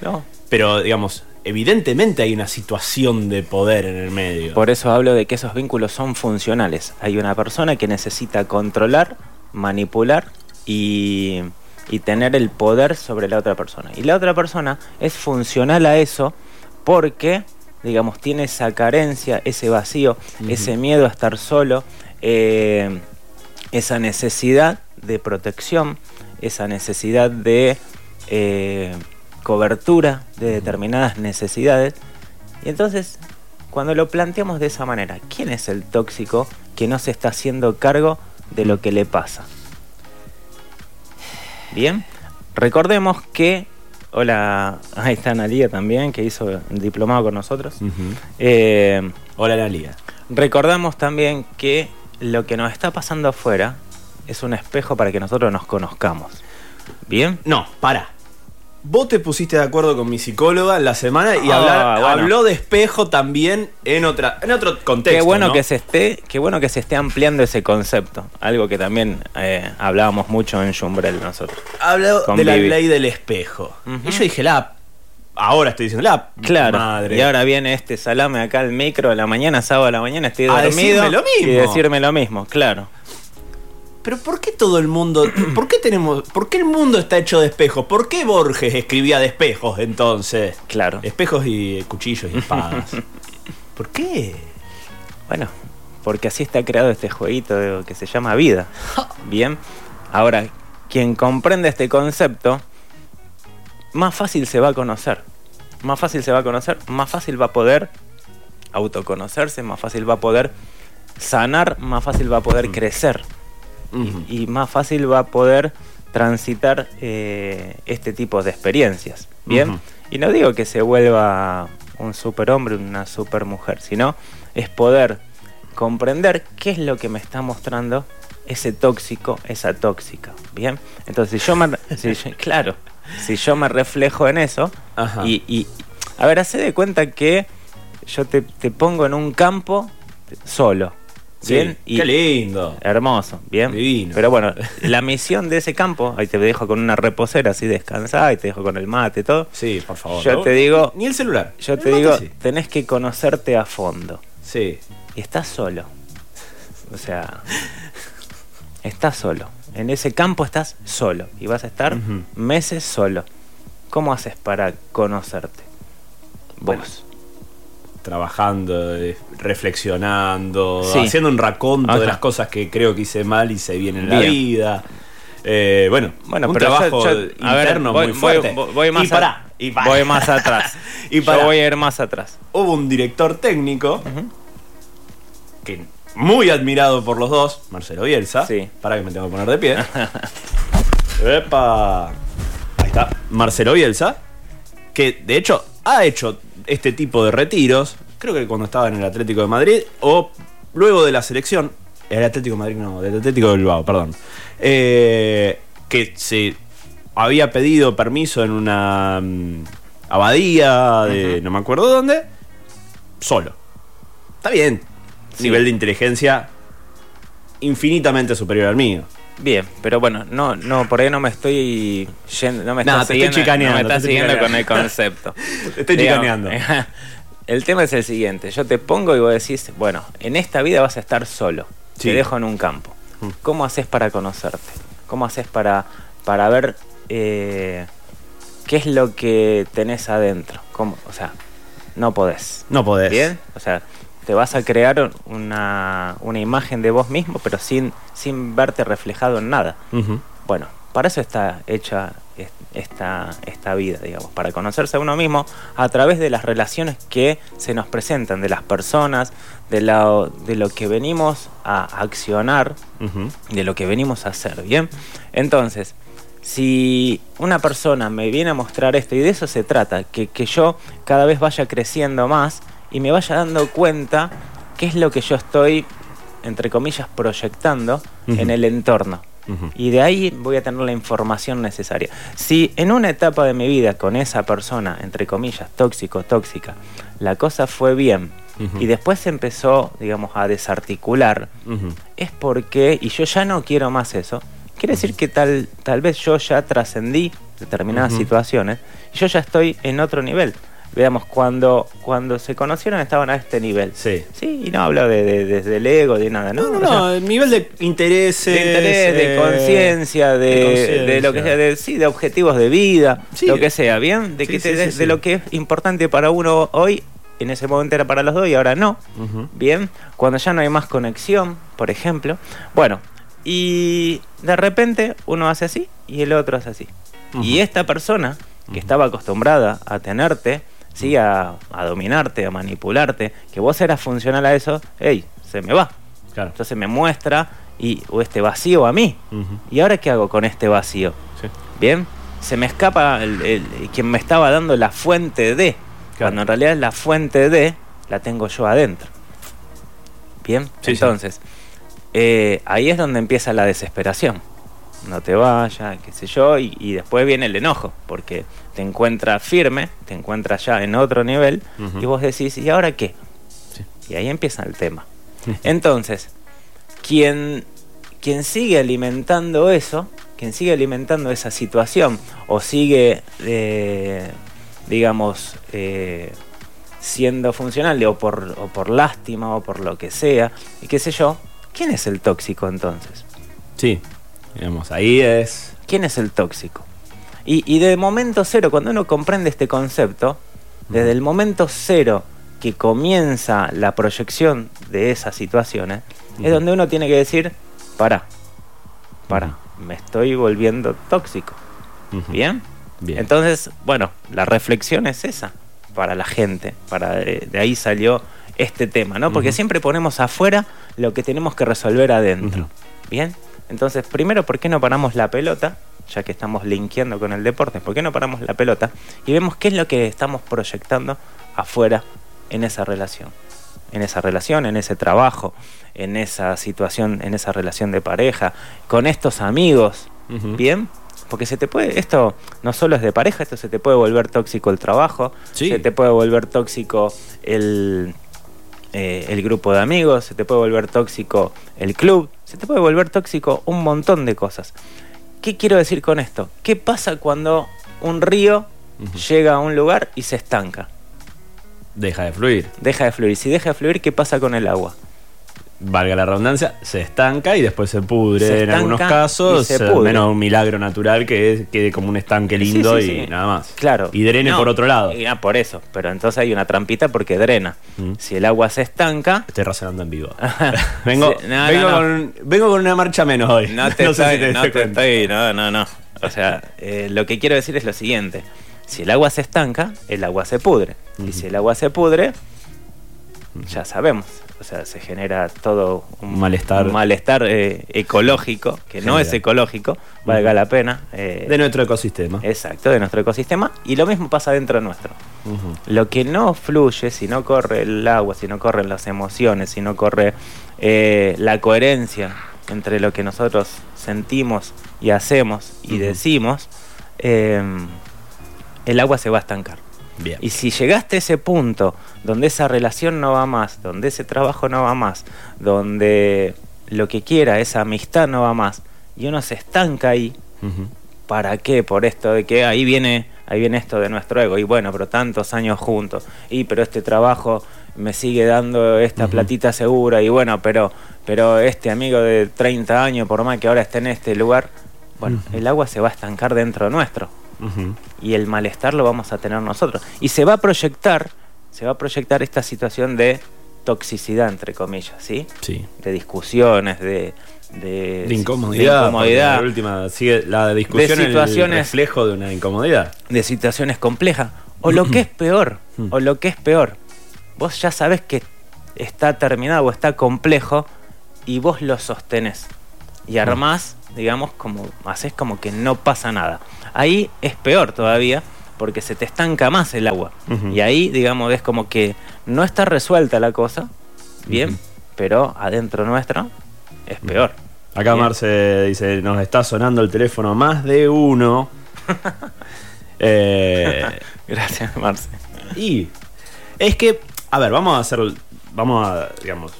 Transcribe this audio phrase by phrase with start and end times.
[0.00, 0.24] no.
[0.48, 4.54] pero digamos, evidentemente hay una situación de poder en el medio.
[4.54, 6.94] Por eso hablo de que esos vínculos son funcionales.
[7.00, 9.16] Hay una persona que necesita controlar,
[9.52, 10.28] manipular
[10.66, 11.42] y,
[11.90, 13.90] y tener el poder sobre la otra persona.
[13.96, 16.32] Y la otra persona es funcional a eso
[16.84, 17.44] porque,
[17.82, 20.16] digamos, tiene esa carencia, ese vacío,
[20.48, 21.84] ese miedo a estar solo,
[22.22, 23.00] eh,
[23.72, 25.98] esa necesidad de protección,
[26.40, 27.76] esa necesidad de...
[28.28, 28.94] Eh,
[29.44, 31.94] cobertura de determinadas necesidades.
[32.64, 33.20] Y entonces,
[33.70, 37.76] cuando lo planteamos de esa manera, ¿quién es el tóxico que no se está haciendo
[37.76, 38.18] cargo
[38.50, 39.44] de lo que le pasa?
[41.74, 42.04] Bien,
[42.54, 43.66] recordemos que,
[44.12, 47.78] hola, ahí está Analia también, que hizo el diplomado con nosotros.
[48.38, 49.96] Eh, hola Analia.
[50.30, 51.88] Recordamos también que
[52.20, 53.74] lo que nos está pasando afuera
[54.28, 56.44] es un espejo para que nosotros nos conozcamos.
[57.08, 57.40] ¿Bien?
[57.44, 58.13] No, para.
[58.86, 63.08] Vos te pusiste de acuerdo con mi psicóloga la semana y ah, habló de espejo
[63.08, 65.18] también en otra en otro contexto.
[65.18, 68.76] Qué bueno que se esté, qué bueno que se esté ampliando ese concepto, algo que
[68.76, 71.58] también eh, hablábamos mucho en Jumbrel nosotros.
[71.80, 73.74] Habló de la ley del espejo.
[74.06, 74.74] Y yo dije, la
[75.34, 77.16] ahora estoy diciendo, la claro, madre.
[77.16, 80.28] Y ahora viene este salame acá al micro de la mañana, sábado a la mañana,
[80.28, 81.04] estoy dormido.
[81.04, 81.52] lo mismo.
[81.52, 82.88] Y decirme lo mismo, claro.
[84.04, 87.40] Pero ¿por qué todo el mundo, por qué tenemos, por qué el mundo está hecho
[87.40, 87.86] de espejos?
[87.86, 90.58] ¿Por qué Borges escribía de espejos entonces?
[90.68, 91.00] Claro.
[91.02, 92.90] Espejos y cuchillos y espadas.
[93.76, 94.36] ¿Por qué?
[95.26, 95.48] Bueno,
[96.04, 98.68] porque así está creado este jueguito que se llama vida.
[99.30, 99.56] Bien.
[100.12, 100.48] Ahora,
[100.90, 102.60] quien comprende este concepto,
[103.94, 105.22] más fácil se va a conocer.
[105.82, 107.88] Más fácil se va a conocer, más fácil va a poder
[108.72, 110.52] autoconocerse, más fácil va a poder
[111.18, 113.22] sanar, más fácil va a poder crecer
[114.28, 115.72] y, más fácil va a poder
[116.12, 119.28] transitar eh, este tipo de experiencias.
[119.46, 124.14] Bien, y no digo que se vuelva un superhombre, una supermujer, sino
[124.54, 125.18] es poder
[125.74, 128.04] comprender qué es lo que me está mostrando
[128.46, 130.32] ese tóxico, esa tóxica.
[130.54, 131.68] Bien, entonces si yo me,
[132.38, 132.76] claro,
[133.20, 134.70] si yo me reflejo en eso
[135.24, 135.66] y,
[136.18, 137.46] a ver, hace de cuenta que
[138.06, 139.90] yo te, te pongo en un campo
[140.44, 140.92] solo
[141.48, 141.76] Bien.
[141.84, 142.76] y qué lindo.
[142.80, 143.72] Hermoso, bien.
[143.72, 144.12] Divino.
[144.14, 148.32] Pero bueno, la misión de ese campo, ahí te dejo con una reposera así descansada
[148.32, 149.48] y te dejo con el mate y todo.
[149.52, 150.22] Sí, por favor.
[150.22, 150.92] Yo te digo.
[150.96, 151.54] Ni el celular.
[151.58, 154.20] Yo te digo, tenés que conocerte a fondo.
[154.42, 154.78] Sí.
[155.14, 155.84] Y estás solo.
[156.92, 157.42] O sea,
[158.82, 159.48] estás solo.
[159.74, 161.26] En ese campo estás solo.
[161.40, 161.96] Y vas a estar
[162.36, 163.24] meses solo.
[163.90, 165.62] ¿Cómo haces para conocerte?
[166.60, 167.04] Vos
[168.04, 168.96] trabajando,
[169.38, 174.00] reflexionando, haciendo un raconto de las cosas que creo que hice mal y se viene
[174.00, 174.84] en la vida.
[175.42, 178.52] Eh, bueno, bueno, un trabajo interno muy fuerte.
[178.52, 179.10] Voy, más
[179.58, 180.76] y voy más atrás.
[181.10, 182.38] y para, voy a ir más atrás.
[182.52, 184.02] Hubo un director técnico
[185.64, 185.80] que
[186.14, 188.46] muy admirado por los dos, Marcelo Bielsa.
[188.46, 188.68] Sí.
[188.82, 189.76] Para que me tengo que poner de pie.
[191.38, 192.08] Epa.
[192.08, 193.08] Ahí está.
[193.30, 194.18] Marcelo Bielsa.
[194.92, 199.04] Que de hecho ha hecho este tipo de retiros, creo que cuando estaba en el
[199.04, 200.30] Atlético de Madrid o
[200.74, 201.70] luego de la selección,
[202.10, 204.14] el Atlético de Madrid no, del Atlético de Bilbao, perdón,
[204.58, 206.56] eh, que se
[207.14, 209.64] había pedido permiso en una mm,
[210.08, 212.22] abadía de no me acuerdo dónde,
[213.20, 213.52] solo.
[214.36, 214.80] Está bien,
[215.40, 216.48] nivel de inteligencia
[217.60, 219.04] infinitamente superior al mío.
[219.38, 222.08] Bien, pero bueno, no, no, por ahí no me estoy
[222.40, 225.34] yendo, no me está siguiendo, me siguiendo con el concepto.
[225.76, 226.50] estoy chicaneando.
[227.46, 230.80] El tema es el siguiente, yo te pongo y vos decís, bueno, en esta vida
[230.80, 231.66] vas a estar solo,
[232.00, 232.94] te dejo en un campo.
[233.20, 233.28] Mm.
[233.42, 234.58] ¿Cómo haces para conocerte?
[235.06, 235.84] ¿Cómo haces para,
[236.24, 236.74] para ver
[237.10, 237.84] eh,
[238.66, 240.62] qué es lo que tenés adentro?
[240.72, 240.96] ¿Cómo?
[241.06, 241.32] O sea,
[241.96, 242.64] no podés.
[242.70, 243.10] No podés.
[243.10, 243.38] ¿Bien?
[243.54, 243.82] O sea,
[244.24, 249.50] te vas a crear una, imagen de vos mismo, pero sin, sin verte reflejado en
[249.50, 249.76] nada.
[250.46, 252.12] Bueno, para eso está hecha
[252.74, 257.38] esta, esta vida, digamos, para conocerse a uno mismo a través de las relaciones que
[257.56, 259.32] se nos presentan, de las personas,
[259.70, 262.74] de lo, de lo que venimos a accionar,
[263.50, 264.88] de lo que venimos a hacer, ¿bien?
[265.32, 265.94] Entonces,
[266.42, 270.46] si una persona me viene a mostrar esto, y de eso se trata, que, que
[270.46, 272.62] yo cada vez vaya creciendo más,
[272.94, 274.30] y me vaya dando cuenta
[274.78, 275.84] qué es lo que yo estoy,
[276.44, 279.20] entre comillas, proyectando en el entorno.
[279.74, 282.08] Y de ahí voy a tener la información necesaria.
[282.36, 286.76] Si en una etapa de mi vida con esa persona, entre comillas, tóxico, tóxica,
[287.18, 288.30] la cosa fue bien
[288.78, 291.48] y después se empezó, digamos, a desarticular,
[292.16, 294.40] es porque, y yo ya no quiero más eso,
[294.78, 298.78] quiere decir que tal, tal vez yo ya trascendí determinadas situaciones
[299.12, 300.54] y yo ya estoy en otro nivel
[300.94, 303.92] veamos, cuando, cuando se conocieron estaban a este nivel.
[303.94, 304.24] Sí.
[304.32, 306.70] Sí, y no hablo de, desde el ego, de nada, ¿no?
[306.70, 308.44] No, no, el nivel de interés.
[308.44, 313.58] De interés, de conciencia, de, lo que sea, de, sí, de objetivos de vida, lo
[313.58, 314.36] que sea, ¿bien?
[314.36, 317.02] De, que de, lo que es importante para uno hoy,
[317.40, 318.96] en ese momento era para los dos y ahora no.
[319.54, 322.38] Bien, cuando ya no hay más conexión, por ejemplo.
[322.74, 323.00] Bueno,
[323.44, 326.88] y de repente uno hace así y el otro hace así.
[327.42, 328.38] Y esta persona
[328.72, 330.62] que estaba acostumbrada a tenerte,
[330.94, 331.16] ¿sí?
[331.16, 335.90] A, dominarte, a manipularte, que vos eras funcional a eso, hey, se me va.
[336.32, 336.50] Claro.
[336.50, 339.16] Entonces me muestra y, o este vacío a mí.
[339.70, 341.12] ¿Y ahora qué hago con este vacío?
[341.78, 342.06] Bien,
[342.40, 345.76] se me escapa el, quien me estaba dando la fuente de,
[346.16, 347.74] cuando en realidad la fuente de
[348.08, 349.08] la tengo yo adentro.
[350.46, 351.40] Bien, entonces,
[352.12, 354.40] eh, ahí es donde empieza la desesperación
[355.08, 359.88] no te vayas, qué sé yo, y, después viene el enojo, porque te encuentras firme,
[360.04, 361.62] te encuentras ya en otro nivel,
[362.00, 363.14] y vos decís, ¿y ahora qué?
[364.08, 365.06] Y ahí empieza el tema.
[365.62, 366.30] Entonces,
[367.06, 367.64] quien,
[368.20, 374.30] quien sigue alimentando eso, quien sigue alimentando esa situación, o sigue, eh,
[374.88, 376.32] digamos, eh,
[377.00, 380.52] siendo funcional, o por, o por lástima, o por lo que sea,
[380.82, 381.38] y qué sé yo,
[381.72, 383.24] ¿quién es el tóxico entonces?
[383.76, 384.00] Sí,
[384.54, 385.72] Digamos, ahí es.
[385.86, 386.84] ¿Quién es el tóxico?
[387.46, 390.38] Y, de momento cero, cuando uno comprende este concepto,
[390.88, 392.24] desde el momento cero
[392.60, 396.02] que comienza la proyección de esas situaciones,
[396.42, 397.52] es donde uno tiene que decir,
[397.98, 398.24] para,
[399.28, 401.52] para, me estoy volviendo tóxico.
[402.28, 402.62] ¿Bien?
[403.00, 403.18] Bien.
[403.18, 405.52] Entonces, bueno, la reflexión es esa
[405.94, 408.22] para la gente, para de, ahí salió
[408.56, 409.32] este tema, ¿no?
[409.32, 410.66] Porque siempre ponemos afuera
[410.96, 412.68] lo que tenemos que resolver adentro.
[413.10, 413.34] ¿Bien?
[413.68, 415.78] Entonces, primero, ¿por qué no paramos la pelota?
[416.12, 418.90] Ya que estamos linkeando con el deporte, ¿por qué no paramos la pelota?
[419.26, 421.16] Y vemos qué es lo que estamos proyectando
[421.56, 422.04] afuera
[422.50, 423.30] en esa relación.
[423.92, 425.54] En esa relación, en ese trabajo,
[425.94, 428.52] en esa situación, en esa relación de pareja,
[428.88, 430.08] con estos amigos.
[430.28, 430.88] ¿Bien?
[431.28, 434.28] Porque se te puede, esto no solo es de pareja, esto se te puede volver
[434.28, 437.12] tóxico el trabajo, se te puede volver tóxico
[437.42, 438.14] el,
[438.92, 442.78] eh, el grupo de amigos, se te puede volver tóxico el club, se te puede
[442.78, 444.72] volver tóxico un montón de cosas.
[445.44, 446.48] ¿Qué quiero decir con esto?
[446.62, 447.68] ¿Qué pasa cuando
[448.00, 448.64] un río
[449.28, 450.88] llega a un lugar y se estanca?
[451.94, 452.66] Deja de fluir.
[452.80, 453.36] Deja de fluir.
[453.36, 454.94] Si deja de fluir, ¿qué pasa con el agua?
[455.80, 460.38] Valga la redundancia, se estanca y después se pudre en algunos casos, se menos un
[460.38, 463.72] milagro natural que quede como un estanque lindo y nada más.
[463.74, 464.10] Claro.
[464.12, 465.12] Y drene por otro lado.
[465.28, 467.76] Ah, por eso, pero entonces hay una trampita porque drena.
[467.96, 468.12] Mm.
[468.18, 469.44] Si el agua se estanca...
[469.46, 470.30] Estoy razonando en vivo.
[471.04, 473.68] vengo, con, una marcha menos hoy.
[473.68, 475.86] No te, estoy, no no, no,
[476.22, 478.42] O sea, eh, lo que quiero decir es lo siguiente.
[478.86, 480.96] Si el agua se estanca, el agua se pudre.
[481.26, 482.32] Y si el agua se pudre,
[483.68, 489.32] ya sabemos o sea, se genera todo un malestar, malestar eh, ecológico, que no es
[489.32, 491.02] ecológico, valga la pena.
[491.12, 492.40] Eh, de nuestro ecosistema.
[492.42, 493.72] Exacto, de nuestro ecosistema.
[493.84, 495.10] Y lo mismo pasa dentro nuestro.
[495.86, 499.80] Lo que no fluye, si no corre el agua, si no corren las emociones, si
[499.80, 500.34] no corre
[500.78, 502.34] eh, la coherencia
[502.70, 506.68] entre lo que nosotros sentimos y hacemos y decimos,
[507.18, 509.83] el agua se va a estancar.
[510.40, 514.68] Y si llegaste a ese punto donde esa relación no va más, donde ese trabajo
[514.68, 515.24] no va más,
[515.58, 516.54] donde
[516.88, 518.82] lo que quiera, esa amistad no va más,
[519.16, 520.32] y uno se estanca ahí,
[521.26, 521.82] ¿para qué?
[521.82, 525.08] Por esto de que ahí viene, ahí viene esto de nuestro ego, y bueno, pero
[525.08, 527.64] tantos años juntos, y pero este trabajo
[527.96, 530.92] me sigue dando esta platita segura, y bueno, pero,
[531.24, 534.68] pero este amigo de 30 años, por más que ahora esté en este lugar,
[535.18, 537.28] bueno, el agua se va a estancar dentro nuestro
[538.20, 540.02] y el malestar lo vamos a tener nosotros.
[540.20, 541.30] Y se va a proyectar,
[541.70, 543.40] se va a proyectar esta situación de
[543.84, 545.46] toxicidad, entre comillas, ¿sí?
[545.60, 545.84] Sí.
[546.02, 547.34] De discusiones, de,
[547.70, 549.12] de, incomodidad.
[549.12, 553.14] La última, sigue la discusión de situaciones, el reflejo de una incomodidad.
[553.28, 554.50] De situaciones complejas.
[554.80, 556.08] O lo que es peor, mm.
[556.10, 556.96] o lo que es peor,
[557.56, 558.42] vos ya sabés que
[558.96, 560.86] está terminado o está complejo
[561.46, 562.66] y vos lo sostenés.
[563.26, 566.60] Y armás, digamos, como haces como que no pasa nada.
[566.94, 568.42] Ahí es peor todavía
[568.78, 570.32] porque se te estanca más el agua.
[570.72, 573.88] Y ahí, digamos, es como que no está resuelta la cosa,
[574.46, 574.78] bien,
[575.16, 576.50] pero adentro nuestro
[577.06, 577.52] es peor.
[577.94, 581.68] Acá Marce dice, nos está sonando el teléfono más de uno.
[583.26, 584.04] Eh,
[584.48, 585.28] Gracias, Marce.
[585.76, 586.08] Y
[586.80, 587.20] es que,
[587.52, 588.18] a ver, vamos a hacer
[588.74, 589.72] vamos a, digamos,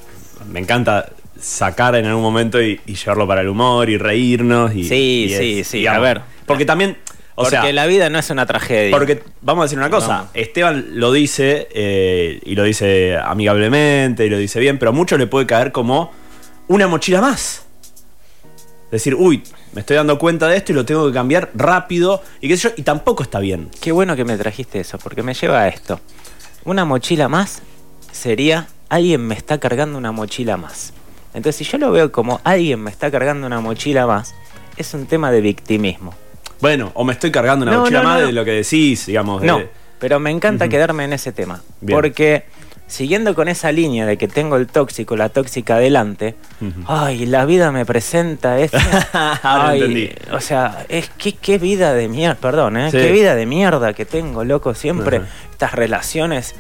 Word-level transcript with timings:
me 0.51 0.61
encanta 0.61 1.11
sacar 1.39 1.97
en 1.97 2.07
algún 2.07 2.23
momento 2.23 2.63
y, 2.63 2.81
llevarlo 2.87 3.27
para 3.27 3.43
el 3.43 3.49
humor 3.49 3.91
y 3.91 3.99
reírnos. 3.99 4.75
Y, 4.75 4.85
sí, 4.85 5.35
sí, 5.37 5.65
sí, 5.65 5.87
a 5.87 5.99
ver. 5.99 6.23
Porque 6.47 6.65
también... 6.65 6.97
O 7.37 7.43
porque 7.43 7.73
la 7.73 7.87
vida 7.87 8.11
no 8.11 8.19
es 8.19 8.31
una 8.31 8.47
tragedia. 8.47 8.97
Porque, 8.97 9.23
vamos 9.41 9.63
a 9.63 9.65
decir 9.65 9.79
una 9.79 9.91
cosa, 9.91 10.29
Esteban 10.35 11.01
lo 11.01 11.11
dice, 11.11 11.69
eh, 11.73 12.41
y 12.45 12.55
lo 12.55 12.63
dice 12.63 13.17
amigablemente, 13.17 14.25
y 14.25 14.31
lo 14.31 14.39
dice 14.39 14.61
bien, 14.61 14.79
pero 14.79 14.91
a 14.91 14.93
muchos 14.93 15.19
le 15.19 15.27
puede 15.27 15.47
caer 15.47 15.73
como 15.73 16.13
una 16.69 16.87
mochila 16.87 17.21
más. 17.21 17.67
Decir, 18.93 19.17
uy, 19.17 19.43
me 19.73 19.81
estoy 19.81 19.97
dando 19.97 20.17
cuenta 20.19 20.47
de 20.47 20.57
esto 20.57 20.71
y 20.71 20.77
lo 20.77 20.85
tengo 20.85 21.09
que 21.09 21.13
cambiar 21.13 21.51
rápido, 21.55 22.23
y 22.41 22.47
qué 22.47 22.57
sé 22.57 22.69
yo, 22.69 22.75
y 22.77 22.83
tampoco 22.83 23.25
está 23.25 23.41
bien. 23.41 23.69
Qué 23.81 23.91
bueno 23.91 24.15
que 24.15 24.25
me 24.25 24.37
trajiste 24.37 24.79
eso, 24.79 24.99
porque 24.99 25.25
me 25.25 25.35
lleva 25.35 25.63
a 25.63 25.69
esto. 25.69 26.01
Una 26.65 26.85
mochila 26.85 27.29
más 27.29 27.63
sería, 28.13 28.69
alguien 28.89 29.27
me 29.27 29.35
está 29.35 29.59
cargando 29.59 29.99
una 29.99 30.13
mochila 30.13 30.57
más. 30.57 30.93
Entonces, 31.35 31.57
si 31.57 31.65
yo 31.65 31.79
lo 31.79 31.91
veo 31.91 32.13
como 32.13 32.41
alguien 32.45 32.81
me 32.81 32.91
está 32.93 33.11
cargando 33.11 33.49
una 33.49 33.61
mochila 33.61 34.07
más, 34.07 34.37
es 34.77 34.95
un 34.95 35.07
tema 35.07 35.33
de 35.33 35.41
victimismo. 35.41 36.15
Bueno, 36.61 36.91
o 36.95 37.05
me 37.05 37.13
estoy 37.13 37.31
cargando 37.31 37.67
una 37.67 37.79
mochila 37.79 38.03
más 38.03 38.21
de 38.21 38.33
lo 38.33 38.45
que 38.45 38.53
decís, 38.53 39.07
digamos. 39.07 39.43
No, 39.43 39.63
pero 39.99 40.21
me 40.21 40.31
encanta 40.31 40.69
quedarme 40.69 41.05
en 41.05 41.13
ese 41.13 41.33
tema. 41.33 41.63
Porque 41.87 42.45
siguiendo 42.87 43.35
con 43.35 43.49
esa 43.49 43.73
línea 43.73 44.07
de 44.07 44.17
que 44.19 44.29
tengo 44.29 44.57
el 44.57 44.67
tóxico, 44.67 45.17
la 45.17 45.29
tóxica 45.29 45.77
adelante, 45.77 46.35
ay, 46.87 47.27
la 47.27 47.45
vida 47.45 47.73
me 47.73 47.87
presenta 47.87 48.59
esto. 48.59 48.79
ay, 49.43 50.15
o 50.33 50.41
sea, 50.41 50.85
es 50.89 51.09
que 51.11 51.33
qué 51.33 51.59
vida 51.59 51.95
de 51.95 52.09
mierda, 52.09 52.37
perdón, 52.37 52.77
¿eh? 52.77 52.89
qué 52.91 53.13
vida 53.13 53.35
de 53.35 53.47
mierda 53.47 53.95
que 53.95 54.05
tengo, 54.05 54.45
loco, 54.45 54.75
siempre 54.75 55.23
estas 55.51 55.73
relaciones 55.73 56.55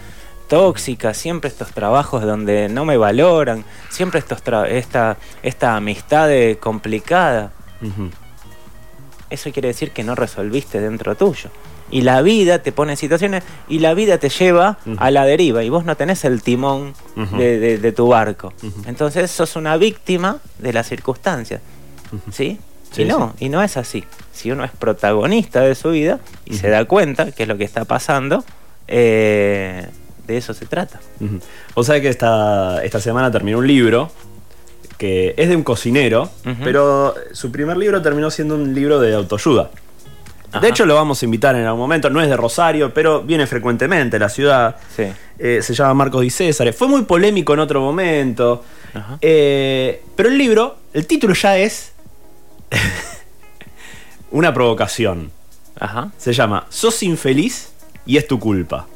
tóxicas, 0.48 1.16
siempre 1.16 1.48
estos 1.48 1.72
trabajos 1.72 2.22
donde 2.22 2.68
no 2.68 2.84
me 2.84 2.96
valoran, 2.96 3.64
siempre 3.90 4.20
estos 4.20 4.42
esta, 4.68 5.16
esta 5.42 5.76
amistad 5.76 6.30
complicada. 6.60 7.52
Eso 9.30 9.50
quiere 9.52 9.68
decir 9.68 9.90
que 9.90 10.04
no 10.04 10.14
resolviste 10.14 10.80
dentro 10.80 11.14
tuyo. 11.14 11.50
Y 11.90 12.00
la 12.00 12.22
vida 12.22 12.60
te 12.60 12.72
pone 12.72 12.92
en 12.92 12.96
situaciones 12.96 13.44
y 13.68 13.78
la 13.78 13.94
vida 13.94 14.18
te 14.18 14.28
lleva 14.28 14.78
a 14.96 15.10
la 15.10 15.24
deriva 15.26 15.62
y 15.62 15.68
vos 15.68 15.84
no 15.84 15.96
tenés 15.96 16.24
el 16.24 16.42
timón 16.42 16.94
de, 17.14 17.92
tu 17.94 18.08
barco. 18.08 18.52
Entonces 18.86 19.30
sos 19.30 19.56
una 19.56 19.76
víctima 19.76 20.38
de 20.58 20.72
las 20.72 20.88
circunstancias. 20.88 21.60
¿Sí? 22.30 22.58
y 22.96 23.04
no, 23.04 23.34
y 23.38 23.48
no 23.48 23.62
es 23.62 23.76
así. 23.76 24.04
Si 24.32 24.50
uno 24.50 24.64
es 24.64 24.70
protagonista 24.70 25.60
de 25.60 25.74
su 25.74 25.90
vida 25.90 26.20
y 26.44 26.54
se 26.54 26.68
da 26.68 26.84
cuenta 26.84 27.32
que 27.32 27.44
es 27.44 27.48
lo 27.48 27.56
que 27.56 27.64
está 27.64 27.84
pasando, 27.84 28.44
eh, 28.86 29.88
de 30.26 30.36
eso 30.36 30.54
se 30.54 30.66
trata. 30.66 31.00
Vos 31.74 31.86
sabés 31.86 32.02
que 32.02 32.08
esta, 32.08 32.84
esta 32.84 33.00
semana 33.00 33.30
terminó 33.30 33.58
un 33.58 33.66
libro 33.66 34.10
que 34.98 35.34
es 35.36 35.48
de 35.48 35.56
un 35.56 35.62
cocinero, 35.62 36.30
pero 36.62 37.14
su 37.32 37.50
primer 37.50 37.76
libro 37.76 38.00
terminó 38.02 38.30
siendo 38.30 38.54
un 38.54 38.74
libro 38.74 39.00
de 39.00 39.14
autoayuda. 39.14 39.70
De 40.60 40.68
hecho, 40.68 40.86
lo 40.86 40.94
vamos 40.94 41.20
a 41.20 41.24
invitar 41.24 41.56
en 41.56 41.64
algún 41.64 41.80
momento. 41.80 42.10
No 42.10 42.20
es 42.20 42.28
de 42.28 42.36
Rosario, 42.36 42.92
pero 42.94 43.22
viene 43.22 43.46
frecuentemente 43.46 44.16
a 44.16 44.20
la 44.20 44.28
ciudad. 44.28 44.76
Eh, 45.38 45.60
se 45.62 45.74
llama 45.74 45.94
Marcos 45.94 46.22
Di 46.22 46.30
César. 46.30 46.72
Fue 46.72 46.88
muy 46.88 47.02
polémico 47.02 47.54
en 47.54 47.60
otro 47.60 47.80
momento. 47.80 48.64
Eh, 49.20 50.02
pero 50.14 50.28
el 50.28 50.38
libro, 50.38 50.76
el 50.92 51.06
título 51.06 51.34
ya 51.34 51.56
es 51.58 51.92
una 54.30 54.54
provocación. 54.54 55.30
Se 56.16 56.32
llama 56.32 56.66
Sos 56.68 57.02
infeliz 57.02 57.72
y 58.06 58.16
es 58.16 58.26
tu 58.26 58.38
culpa. 58.38 58.86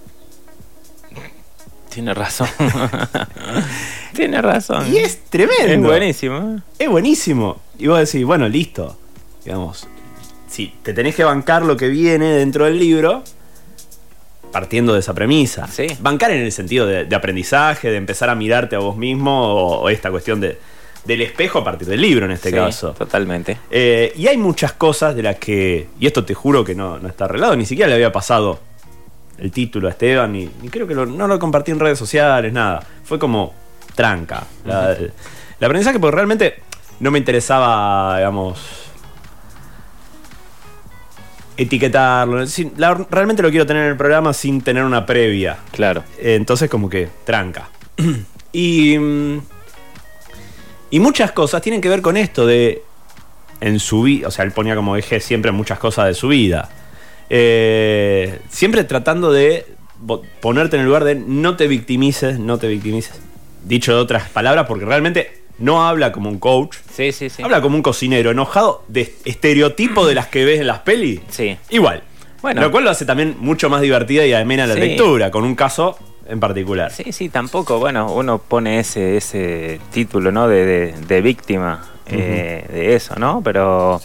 Tiene 1.98 2.14
razón. 2.14 2.48
Tiene 4.14 4.40
razón. 4.40 4.86
Y 4.94 4.98
es 4.98 5.20
tremendo. 5.24 5.72
Es 5.72 5.98
buenísimo. 5.98 6.62
Es 6.78 6.88
buenísimo. 6.88 7.60
Y 7.76 7.88
vos 7.88 7.98
decís, 7.98 8.24
bueno, 8.24 8.48
listo. 8.48 8.96
Digamos, 9.44 9.88
si 10.46 10.72
te 10.84 10.94
tenés 10.94 11.16
que 11.16 11.24
bancar 11.24 11.64
lo 11.64 11.76
que 11.76 11.88
viene 11.88 12.26
dentro 12.26 12.66
del 12.66 12.78
libro, 12.78 13.24
partiendo 14.52 14.94
de 14.94 15.00
esa 15.00 15.12
premisa. 15.12 15.66
Sí. 15.66 15.88
Bancar 15.98 16.30
en 16.30 16.42
el 16.42 16.52
sentido 16.52 16.86
de, 16.86 17.12
aprendizaje, 17.12 17.90
de 17.90 17.96
empezar 17.96 18.30
a 18.30 18.36
mirarte 18.36 18.76
a 18.76 18.78
vos 18.78 18.96
mismo, 18.96 19.80
o, 19.80 19.88
esta 19.88 20.12
cuestión 20.12 20.40
de, 20.40 20.56
del 21.04 21.22
espejo 21.22 21.58
a 21.58 21.64
partir 21.64 21.88
del 21.88 22.00
libro 22.00 22.26
en 22.26 22.30
este 22.30 22.52
caso. 22.52 22.92
Totalmente. 22.92 23.58
Eh, 23.72 24.12
y 24.14 24.28
hay 24.28 24.36
muchas 24.36 24.72
cosas 24.72 25.16
de 25.16 25.24
las 25.24 25.34
que, 25.40 25.88
y 25.98 26.06
esto 26.06 26.24
te 26.24 26.34
juro 26.34 26.62
que 26.62 26.76
no, 26.76 27.00
no 27.00 27.08
está 27.08 27.24
arreglado, 27.24 27.56
ni 27.56 27.66
siquiera 27.66 27.88
le 27.88 27.94
había 27.94 28.12
pasado 28.12 28.67
el 29.38 29.50
título 29.52 29.88
a 29.88 29.90
Esteban, 29.90 30.34
y, 30.36 30.48
creo 30.70 30.86
que 30.86 30.94
no 30.94 31.28
lo 31.28 31.38
compartí 31.38 31.70
en 31.70 31.80
redes 31.80 31.98
sociales, 31.98 32.52
nada. 32.52 32.82
Fue 33.04 33.18
como 33.18 33.54
tranca. 33.94 34.44
La, 34.64 34.96
la 35.58 35.66
aprendizaje, 35.66 35.98
porque 35.98 36.14
realmente 36.14 36.62
no 37.00 37.10
me 37.10 37.18
interesaba, 37.18 38.16
digamos, 38.18 38.88
etiquetarlo. 41.56 42.44
realmente 43.10 43.42
lo 43.42 43.50
quiero 43.50 43.66
tener 43.66 43.84
en 43.84 43.90
el 43.90 43.96
programa 43.96 44.32
sin 44.32 44.62
tener 44.62 44.84
una 44.84 45.04
previa. 45.04 45.58
Claro. 45.72 46.04
entonces, 46.18 46.70
como 46.70 46.88
que 46.88 47.08
tranca. 47.24 47.68
y. 48.52 48.98
Mm, 48.98 49.40
y 50.90 51.00
muchas 51.00 51.32
cosas 51.32 51.60
tienen 51.60 51.82
que 51.82 51.88
ver 51.90 52.00
con 52.00 52.16
esto 52.16 52.46
de. 52.46 52.82
En 53.60 53.80
su 53.80 54.02
vida. 54.02 54.28
O 54.28 54.30
sea, 54.30 54.44
él 54.44 54.52
ponía 54.52 54.76
como 54.76 54.96
eje 54.96 55.18
siempre 55.18 55.50
muchas 55.50 55.80
cosas 55.80 56.06
de 56.06 56.14
su 56.14 56.28
vida. 56.28 56.68
Eh, 57.30 58.38
siempre 58.48 58.84
tratando 58.84 59.32
de 59.32 59.66
ponerte 60.40 60.76
en 60.76 60.82
el 60.82 60.86
lugar 60.86 61.04
de 61.04 61.14
no 61.14 61.56
te 61.56 61.66
victimices, 61.66 62.38
no 62.38 62.58
te 62.58 62.68
victimices. 62.68 63.20
Dicho 63.64 63.94
de 63.94 64.00
otras 64.00 64.28
palabras, 64.30 64.66
porque 64.66 64.84
realmente 64.84 65.42
no 65.58 65.86
habla 65.86 66.12
como 66.12 66.30
un 66.30 66.38
coach. 66.38 66.76
Sí, 66.92 67.12
sí, 67.12 67.28
sí. 67.28 67.42
Habla 67.42 67.60
como 67.60 67.76
un 67.76 67.82
cocinero 67.82 68.30
enojado 68.30 68.84
de 68.88 69.14
estereotipo 69.24 70.06
de 70.06 70.14
las 70.14 70.28
que 70.28 70.44
ves 70.44 70.60
en 70.60 70.66
las 70.66 70.80
pelis. 70.80 71.20
Sí. 71.28 71.56
Igual. 71.70 72.02
Bueno. 72.40 72.60
Lo 72.60 72.70
cual 72.70 72.84
lo 72.84 72.90
hace 72.90 73.04
también 73.04 73.36
mucho 73.40 73.68
más 73.68 73.80
divertida 73.80 74.24
y 74.24 74.32
amena 74.32 74.66
la 74.66 74.74
lectura, 74.74 75.30
con 75.30 75.44
un 75.44 75.56
caso 75.56 75.98
en 76.28 76.38
particular. 76.38 76.92
Sí, 76.92 77.12
sí, 77.12 77.28
tampoco, 77.30 77.78
bueno, 77.80 78.12
uno 78.12 78.38
pone 78.38 78.78
ese, 78.78 79.16
ese 79.16 79.80
título, 79.92 80.30
¿no? 80.30 80.46
De, 80.46 80.92
de, 80.92 81.20
víctima 81.20 81.84
eh, 82.06 82.64
de 82.70 82.94
eso, 82.94 83.16
¿no? 83.16 83.40
Pero 83.42 84.00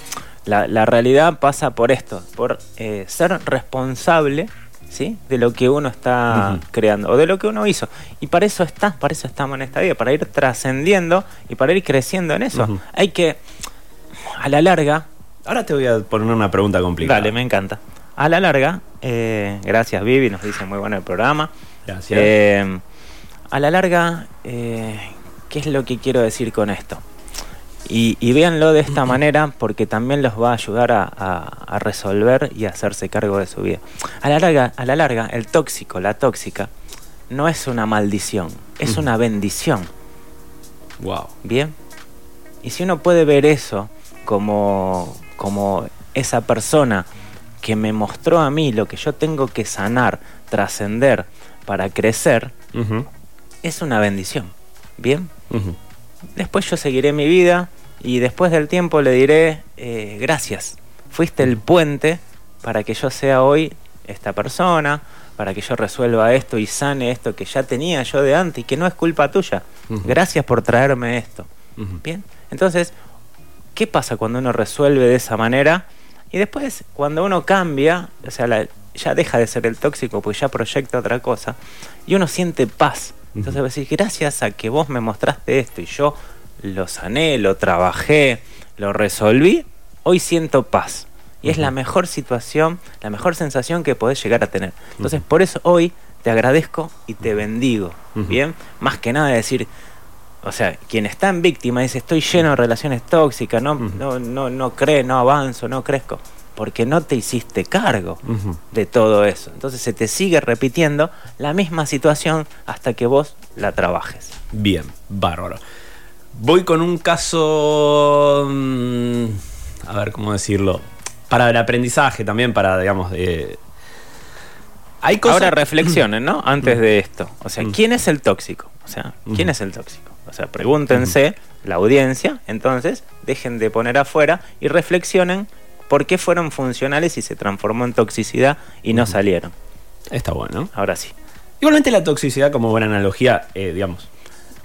la, 0.45 0.85
realidad 0.85 1.39
pasa 1.39 1.71
por 1.71 1.91
esto, 1.91 2.21
por 2.35 2.59
eh, 2.77 3.05
ser 3.07 3.39
responsable 3.45 4.49
¿sí? 4.89 5.17
de 5.29 5.37
lo 5.37 5.53
que 5.53 5.69
uno 5.69 5.89
está 5.89 6.59
creando 6.71 7.09
o 7.09 7.17
de 7.17 7.25
lo 7.25 7.39
que 7.39 7.47
uno 7.47 7.65
hizo. 7.65 7.87
Y 8.19 8.27
para 8.27 8.45
eso 8.45 8.63
está, 8.63 8.95
para 8.99 9.13
eso 9.13 9.27
estamos 9.27 9.55
en 9.55 9.63
esta 9.63 9.81
vida, 9.81 9.95
para 9.95 10.11
ir 10.13 10.25
trascendiendo 10.25 11.23
y 11.49 11.55
para 11.55 11.73
ir 11.73 11.83
creciendo 11.83 12.33
en 12.33 12.43
eso. 12.43 12.79
Hay 12.93 13.09
que, 13.09 13.37
a 14.39 14.49
la 14.49 14.61
larga... 14.61 15.05
Ahora 15.45 15.65
te 15.65 15.73
voy 15.73 15.87
a 15.87 15.99
poner 15.99 16.27
una 16.27 16.49
pregunta 16.49 16.79
complicada. 16.81 17.19
Dale, 17.19 17.31
me 17.31 17.41
encanta. 17.41 17.79
A 18.15 18.29
la 18.29 18.39
larga, 18.39 18.79
eh, 19.01 19.59
gracias 19.63 20.03
Vivi, 20.03 20.29
nos 20.29 20.41
dice 20.41 20.65
muy 20.65 20.77
bueno 20.77 20.95
el 20.95 21.03
programa. 21.03 21.49
Gracias. 21.85 22.19
Eh, 22.21 22.79
a 23.49 23.59
la 23.59 23.71
larga, 23.71 24.27
¿qué 24.43 25.09
es 25.53 25.65
lo 25.65 25.83
que 25.83 25.97
quiero 25.97 26.21
decir 26.21 26.53
con 26.53 26.69
esto? 26.69 26.97
Y, 27.89 28.33
véanlo 28.33 28.73
de 28.73 28.79
esta 28.79 29.05
manera 29.05 29.53
porque 29.57 29.85
también 29.85 30.21
los 30.21 30.41
va 30.41 30.51
a 30.51 30.53
ayudar 30.53 30.91
a, 30.91 31.79
resolver 31.79 32.51
y 32.55 32.65
a 32.65 32.69
hacerse 32.69 33.09
cargo 33.09 33.37
de 33.37 33.45
su 33.45 33.61
vida. 33.61 33.79
A 34.21 34.29
la, 34.29 34.39
larga, 34.39 34.73
a 34.75 34.85
la 34.85 34.95
larga, 34.95 35.27
el 35.27 35.47
tóxico, 35.47 35.99
la 35.99 36.13
tóxica, 36.13 36.69
no 37.29 37.47
es 37.47 37.67
una 37.67 37.85
maldición, 37.85 38.49
es 38.79 38.97
una 38.97 39.17
bendición. 39.17 39.81
Wow. 40.99 41.27
Bien. 41.43 41.73
Y 42.61 42.69
si 42.69 42.83
uno 42.83 42.99
puede 42.99 43.25
ver 43.25 43.45
eso 43.45 43.89
como, 44.25 45.15
como 45.35 45.85
esa 46.13 46.41
persona 46.41 47.05
que 47.61 47.75
me 47.75 47.93
mostró 47.93 48.39
a 48.39 48.49
mí 48.49 48.71
lo 48.71 48.87
que 48.87 48.97
yo 48.97 49.13
tengo 49.13 49.47
que 49.47 49.65
sanar, 49.65 50.19
trascender 50.49 51.25
para 51.65 51.89
crecer, 51.89 52.51
es 53.63 53.81
una 53.81 53.99
bendición. 53.99 54.51
¿Bien? 54.97 55.29
Después 56.35 56.69
yo 56.69 56.77
seguiré 56.77 57.13
mi 57.13 57.27
vida 57.27 57.69
y 58.01 58.19
después 58.19 58.51
del 58.51 58.67
tiempo 58.67 59.01
le 59.01 59.11
diré 59.11 59.63
eh, 59.77 60.17
gracias. 60.19 60.77
Fuiste 61.09 61.43
el 61.43 61.57
puente 61.57 62.19
para 62.61 62.83
que 62.83 62.93
yo 62.93 63.09
sea 63.09 63.43
hoy 63.43 63.73
esta 64.07 64.33
persona, 64.33 65.01
para 65.35 65.53
que 65.53 65.61
yo 65.61 65.75
resuelva 65.75 66.33
esto 66.33 66.57
y 66.57 66.65
sane 66.65 67.11
esto 67.11 67.35
que 67.35 67.45
ya 67.45 67.63
tenía 67.63 68.03
yo 68.03 68.21
de 68.21 68.35
antes 68.35 68.59
y 68.59 68.63
que 68.63 68.77
no 68.77 68.85
es 68.87 68.93
culpa 68.93 69.31
tuya. 69.31 69.63
Gracias 69.89 70.45
por 70.45 70.61
traerme 70.61 71.17
esto. 71.17 71.45
Bien. 72.03 72.23
Entonces, 72.51 72.93
¿qué 73.73 73.87
pasa 73.87 74.17
cuando 74.17 74.39
uno 74.39 74.51
resuelve 74.51 75.05
de 75.05 75.15
esa 75.15 75.37
manera? 75.37 75.87
Y 76.31 76.37
después, 76.37 76.83
cuando 76.93 77.23
uno 77.23 77.45
cambia, 77.45 78.09
o 78.25 78.31
sea, 78.31 78.67
ya 78.95 79.15
deja 79.15 79.37
de 79.37 79.47
ser 79.47 79.65
el 79.65 79.77
tóxico, 79.77 80.21
pues 80.21 80.39
ya 80.39 80.47
proyecta 80.49 80.99
otra 80.99 81.19
cosa, 81.19 81.55
y 82.05 82.15
uno 82.15 82.27
siente 82.27 82.67
paz 82.67 83.13
entonces 83.35 83.55
voy 83.55 83.67
a 83.67 83.73
decir, 83.73 83.87
gracias 83.89 84.43
a 84.43 84.51
que 84.51 84.69
vos 84.69 84.89
me 84.89 84.99
mostraste 84.99 85.59
esto 85.59 85.81
y 85.81 85.85
yo 85.85 86.15
lo 86.61 86.87
sané, 86.87 87.37
lo 87.37 87.55
trabajé, 87.57 88.41
lo 88.77 88.93
resolví, 88.93 89.65
hoy 90.03 90.19
siento 90.19 90.63
paz. 90.63 91.07
Y 91.41 91.49
es 91.49 91.57
la 91.57 91.71
mejor 91.71 92.07
situación, 92.07 92.79
la 93.01 93.09
mejor 93.09 93.35
sensación 93.35 93.83
que 93.83 93.95
podés 93.95 94.23
llegar 94.23 94.43
a 94.43 94.47
tener. 94.47 94.71
Entonces, 94.91 95.21
por 95.21 95.41
eso 95.41 95.59
hoy 95.63 95.91
te 96.21 96.31
agradezco 96.31 96.89
y 97.05 97.15
te 97.15 97.35
bendigo. 97.35 97.91
Bien, 98.15 98.55
más 98.79 98.97
que 98.99 99.11
nada 99.11 99.27
decir, 99.27 99.67
o 100.43 100.51
sea, 100.51 100.77
quien 100.87 101.05
está 101.05 101.29
en 101.29 101.41
víctima 101.41 101.81
dice, 101.81 101.97
estoy 101.97 102.21
lleno 102.21 102.51
de 102.51 102.55
relaciones 102.55 103.01
tóxicas, 103.03 103.61
no, 103.61 103.75
no, 103.75 104.19
no, 104.19 104.49
no 104.49 104.75
creo, 104.75 105.03
no 105.03 105.17
avanzo, 105.19 105.67
no 105.67 105.83
crezco, 105.83 106.19
porque 106.55 106.85
no 106.85 107.01
te 107.01 107.15
hiciste 107.15 107.65
cargo 107.65 108.19
de 108.71 108.85
todo 108.85 109.25
eso. 109.25 109.51
Entonces 109.53 109.81
se 109.81 109.93
te 109.93 110.07
sigue 110.07 110.39
repitiendo 110.39 111.09
la 111.37 111.53
misma 111.53 111.85
situación 111.85 112.47
hasta 112.65 112.93
que 112.93 113.05
vos 113.05 113.35
la 113.55 113.71
trabajes. 113.71 114.31
Bien, 114.51 114.83
bárbaro. 115.09 115.57
Voy 116.39 116.63
con 116.63 116.81
un 116.81 116.97
caso. 116.97 118.47
mm, 118.49 119.25
A 119.87 119.93
ver 119.93 120.11
cómo 120.11 120.31
decirlo. 120.33 120.81
Para 121.29 121.49
el 121.49 121.57
aprendizaje 121.57 122.23
también, 122.23 122.53
para, 122.53 122.77
digamos, 122.79 123.11
de. 123.11 123.57
Hay 125.01 125.17
cosas. 125.19 125.41
Ahora 125.41 125.51
reflexionen, 125.51 126.23
¿no? 126.23 126.41
Antes 126.45 126.79
de 126.79 126.99
esto. 126.99 127.29
O 127.43 127.49
sea. 127.49 127.63
¿quién 127.73 127.91
es 127.93 128.07
el 128.07 128.21
tóxico? 128.21 128.69
O 128.85 128.87
sea, 128.87 129.13
¿quién 129.35 129.49
es 129.49 129.61
el 129.61 129.71
tóxico? 129.71 130.11
O 130.27 130.33
sea, 130.33 130.47
pregúntense, 130.47 131.35
la 131.63 131.75
audiencia, 131.75 132.39
entonces, 132.47 133.03
dejen 133.23 133.59
de 133.59 133.69
poner 133.69 133.97
afuera 133.97 134.41
y 134.59 134.67
reflexionen 134.67 135.47
por 135.87 136.05
qué 136.05 136.17
fueron 136.17 136.51
funcionales 136.51 137.17
y 137.17 137.21
se 137.21 137.35
transformó 137.35 137.85
en 137.85 137.93
toxicidad 137.93 138.57
y 138.81 138.93
no 138.93 139.05
salieron. 139.05 139.51
Está 140.11 140.33
bueno. 140.33 140.69
Ahora 140.73 140.95
sí. 140.95 141.09
Igualmente 141.61 141.91
la 141.91 142.03
toxicidad, 142.03 142.51
como 142.51 142.69
buena 142.69 142.87
analogía, 142.87 143.47
eh, 143.55 143.71
digamos, 143.73 144.07